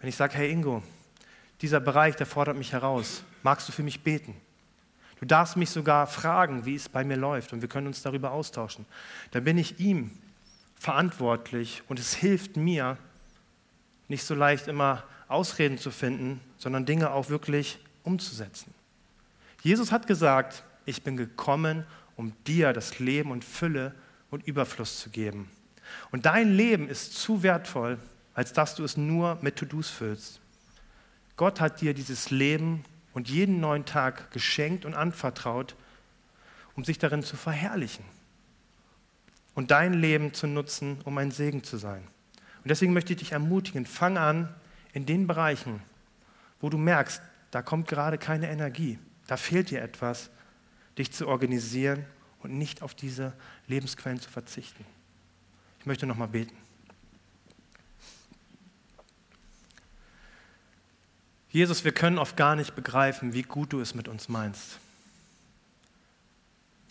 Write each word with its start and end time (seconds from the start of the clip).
Wenn 0.00 0.08
ich 0.08 0.16
sage, 0.16 0.34
hey 0.34 0.50
Ingo, 0.50 0.82
dieser 1.60 1.80
Bereich, 1.80 2.16
der 2.16 2.26
fordert 2.26 2.56
mich 2.56 2.72
heraus, 2.72 3.22
magst 3.42 3.68
du 3.68 3.72
für 3.72 3.84
mich 3.84 4.02
beten? 4.02 4.34
Du 5.20 5.26
darfst 5.26 5.56
mich 5.56 5.70
sogar 5.70 6.08
fragen, 6.08 6.64
wie 6.64 6.74
es 6.74 6.88
bei 6.88 7.04
mir 7.04 7.16
läuft 7.16 7.52
und 7.52 7.62
wir 7.62 7.68
können 7.68 7.86
uns 7.86 8.02
darüber 8.02 8.32
austauschen. 8.32 8.86
Dann 9.30 9.44
bin 9.44 9.56
ich 9.56 9.78
ihm 9.78 10.10
verantwortlich 10.82 11.80
und 11.88 12.00
es 12.00 12.12
hilft 12.12 12.56
mir, 12.56 12.98
nicht 14.08 14.24
so 14.24 14.34
leicht 14.34 14.66
immer 14.66 15.04
Ausreden 15.28 15.78
zu 15.78 15.92
finden, 15.92 16.40
sondern 16.58 16.86
Dinge 16.86 17.12
auch 17.12 17.28
wirklich 17.28 17.78
umzusetzen. 18.02 18.74
Jesus 19.62 19.92
hat 19.92 20.08
gesagt, 20.08 20.64
ich 20.84 21.04
bin 21.04 21.16
gekommen, 21.16 21.86
um 22.16 22.32
dir 22.48 22.72
das 22.72 22.98
Leben 22.98 23.30
und 23.30 23.44
Fülle 23.44 23.94
und 24.32 24.44
Überfluss 24.44 24.98
zu 24.98 25.10
geben. 25.10 25.48
Und 26.10 26.26
dein 26.26 26.52
Leben 26.52 26.88
ist 26.88 27.14
zu 27.14 27.44
wertvoll, 27.44 27.98
als 28.34 28.52
dass 28.52 28.74
du 28.74 28.82
es 28.82 28.96
nur 28.96 29.38
mit 29.40 29.54
To-Dos 29.54 29.88
füllst. 29.88 30.40
Gott 31.36 31.60
hat 31.60 31.80
dir 31.80 31.94
dieses 31.94 32.30
Leben 32.30 32.84
und 33.14 33.28
jeden 33.28 33.60
neuen 33.60 33.84
Tag 33.84 34.32
geschenkt 34.32 34.84
und 34.84 34.94
anvertraut, 34.94 35.76
um 36.74 36.82
sich 36.82 36.98
darin 36.98 37.22
zu 37.22 37.36
verherrlichen 37.36 38.04
und 39.54 39.70
dein 39.70 39.94
Leben 39.94 40.34
zu 40.34 40.46
nutzen, 40.46 40.98
um 41.04 41.18
ein 41.18 41.30
Segen 41.30 41.62
zu 41.62 41.76
sein. 41.76 42.02
Und 42.62 42.70
deswegen 42.70 42.92
möchte 42.92 43.12
ich 43.12 43.18
dich 43.18 43.32
ermutigen, 43.32 43.86
fang 43.86 44.16
an 44.16 44.54
in 44.92 45.06
den 45.06 45.26
Bereichen, 45.26 45.82
wo 46.60 46.68
du 46.70 46.78
merkst, 46.78 47.20
da 47.50 47.60
kommt 47.60 47.88
gerade 47.88 48.18
keine 48.18 48.50
Energie, 48.50 48.98
da 49.26 49.36
fehlt 49.36 49.70
dir 49.70 49.82
etwas, 49.82 50.30
dich 50.96 51.12
zu 51.12 51.28
organisieren 51.28 52.04
und 52.40 52.56
nicht 52.56 52.82
auf 52.82 52.94
diese 52.94 53.32
Lebensquellen 53.66 54.20
zu 54.20 54.30
verzichten. 54.30 54.84
Ich 55.80 55.86
möchte 55.86 56.06
noch 56.06 56.16
mal 56.16 56.28
beten. 56.28 56.56
Jesus, 61.50 61.84
wir 61.84 61.92
können 61.92 62.18
oft 62.18 62.36
gar 62.36 62.56
nicht 62.56 62.74
begreifen, 62.74 63.34
wie 63.34 63.42
gut 63.42 63.74
du 63.74 63.80
es 63.80 63.94
mit 63.94 64.08
uns 64.08 64.28
meinst. 64.28 64.78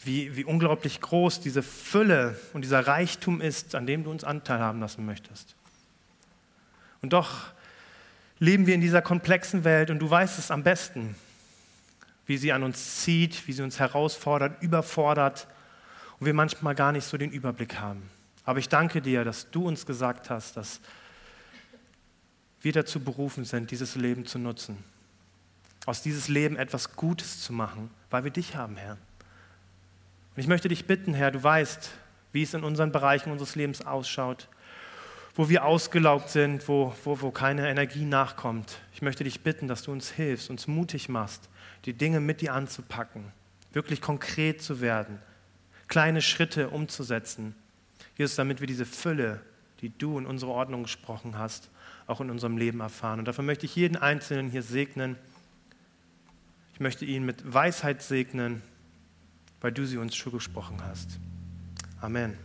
Wie, 0.03 0.35
wie 0.35 0.43
unglaublich 0.43 0.99
groß 0.99 1.41
diese 1.41 1.61
Fülle 1.61 2.39
und 2.53 2.63
dieser 2.63 2.87
Reichtum 2.87 3.39
ist, 3.39 3.75
an 3.75 3.85
dem 3.85 4.03
du 4.03 4.11
uns 4.11 4.23
Anteil 4.23 4.59
haben 4.59 4.79
lassen 4.79 5.05
möchtest. 5.05 5.55
Und 7.01 7.13
doch 7.13 7.51
leben 8.39 8.65
wir 8.65 8.73
in 8.73 8.81
dieser 8.81 9.01
komplexen 9.01 9.63
Welt 9.63 9.91
und 9.91 9.99
du 9.99 10.09
weißt 10.09 10.39
es 10.39 10.49
am 10.49 10.63
besten, 10.63 11.15
wie 12.25 12.37
sie 12.37 12.51
an 12.51 12.63
uns 12.63 13.01
zieht, 13.01 13.47
wie 13.47 13.53
sie 13.53 13.61
uns 13.61 13.79
herausfordert, 13.79 14.61
überfordert 14.63 15.47
und 16.19 16.25
wir 16.25 16.33
manchmal 16.33 16.73
gar 16.73 16.91
nicht 16.91 17.05
so 17.05 17.17
den 17.17 17.31
Überblick 17.31 17.79
haben. 17.79 18.09
Aber 18.43 18.59
ich 18.59 18.69
danke 18.69 19.01
dir, 19.01 19.23
dass 19.23 19.51
du 19.51 19.67
uns 19.67 19.85
gesagt 19.85 20.29
hast, 20.29 20.57
dass 20.57 20.79
wir 22.61 22.73
dazu 22.73 22.99
berufen 22.99 23.45
sind, 23.45 23.71
dieses 23.71 23.95
Leben 23.95 24.25
zu 24.25 24.39
nutzen. 24.39 24.77
Aus 25.85 26.01
dieses 26.01 26.27
Leben 26.27 26.57
etwas 26.57 26.95
Gutes 26.95 27.41
zu 27.41 27.53
machen, 27.53 27.89
weil 28.09 28.23
wir 28.23 28.31
dich 28.31 28.55
haben, 28.55 28.77
Herr. 28.77 28.97
Und 30.35 30.41
ich 30.41 30.47
möchte 30.47 30.69
dich 30.69 30.85
bitten, 30.85 31.13
Herr, 31.13 31.31
du 31.31 31.43
weißt, 31.43 31.91
wie 32.31 32.43
es 32.43 32.53
in 32.53 32.63
unseren 32.63 32.91
Bereichen 32.91 33.31
unseres 33.31 33.55
Lebens 33.55 33.85
ausschaut, 33.85 34.47
wo 35.35 35.49
wir 35.49 35.65
ausgelaugt 35.65 36.29
sind, 36.29 36.67
wo, 36.67 36.93
wo, 37.03 37.21
wo 37.21 37.31
keine 37.31 37.69
Energie 37.69 38.05
nachkommt. 38.05 38.79
Ich 38.93 39.01
möchte 39.01 39.23
dich 39.23 39.41
bitten, 39.41 39.67
dass 39.67 39.83
du 39.83 39.91
uns 39.91 40.09
hilfst, 40.09 40.49
uns 40.49 40.67
mutig 40.67 41.09
machst, 41.09 41.49
die 41.85 41.93
Dinge 41.93 42.19
mit 42.19 42.41
dir 42.41 42.53
anzupacken, 42.53 43.31
wirklich 43.73 44.01
konkret 44.01 44.61
zu 44.61 44.79
werden, 44.81 45.19
kleine 45.87 46.21
Schritte 46.21 46.69
umzusetzen. 46.69 47.55
Jesus, 48.17 48.35
damit 48.35 48.61
wir 48.61 48.67
diese 48.67 48.85
Fülle, 48.85 49.41
die 49.81 49.97
du 49.97 50.17
in 50.17 50.25
unsere 50.25 50.51
Ordnung 50.51 50.83
gesprochen 50.83 51.37
hast, 51.37 51.69
auch 52.07 52.21
in 52.21 52.29
unserem 52.29 52.57
Leben 52.57 52.79
erfahren. 52.79 53.19
Und 53.19 53.25
dafür 53.25 53.43
möchte 53.43 53.65
ich 53.65 53.75
jeden 53.75 53.97
Einzelnen 53.97 54.49
hier 54.49 54.63
segnen. 54.63 55.17
Ich 56.73 56.79
möchte 56.79 57.05
ihn 57.05 57.25
mit 57.25 57.51
Weisheit 57.51 58.01
segnen, 58.01 58.61
weil 59.61 59.71
du 59.71 59.85
sie 59.85 59.97
uns 59.97 60.15
schon 60.15 60.33
gesprochen 60.33 60.77
hast. 60.83 61.19
Amen. 62.01 62.37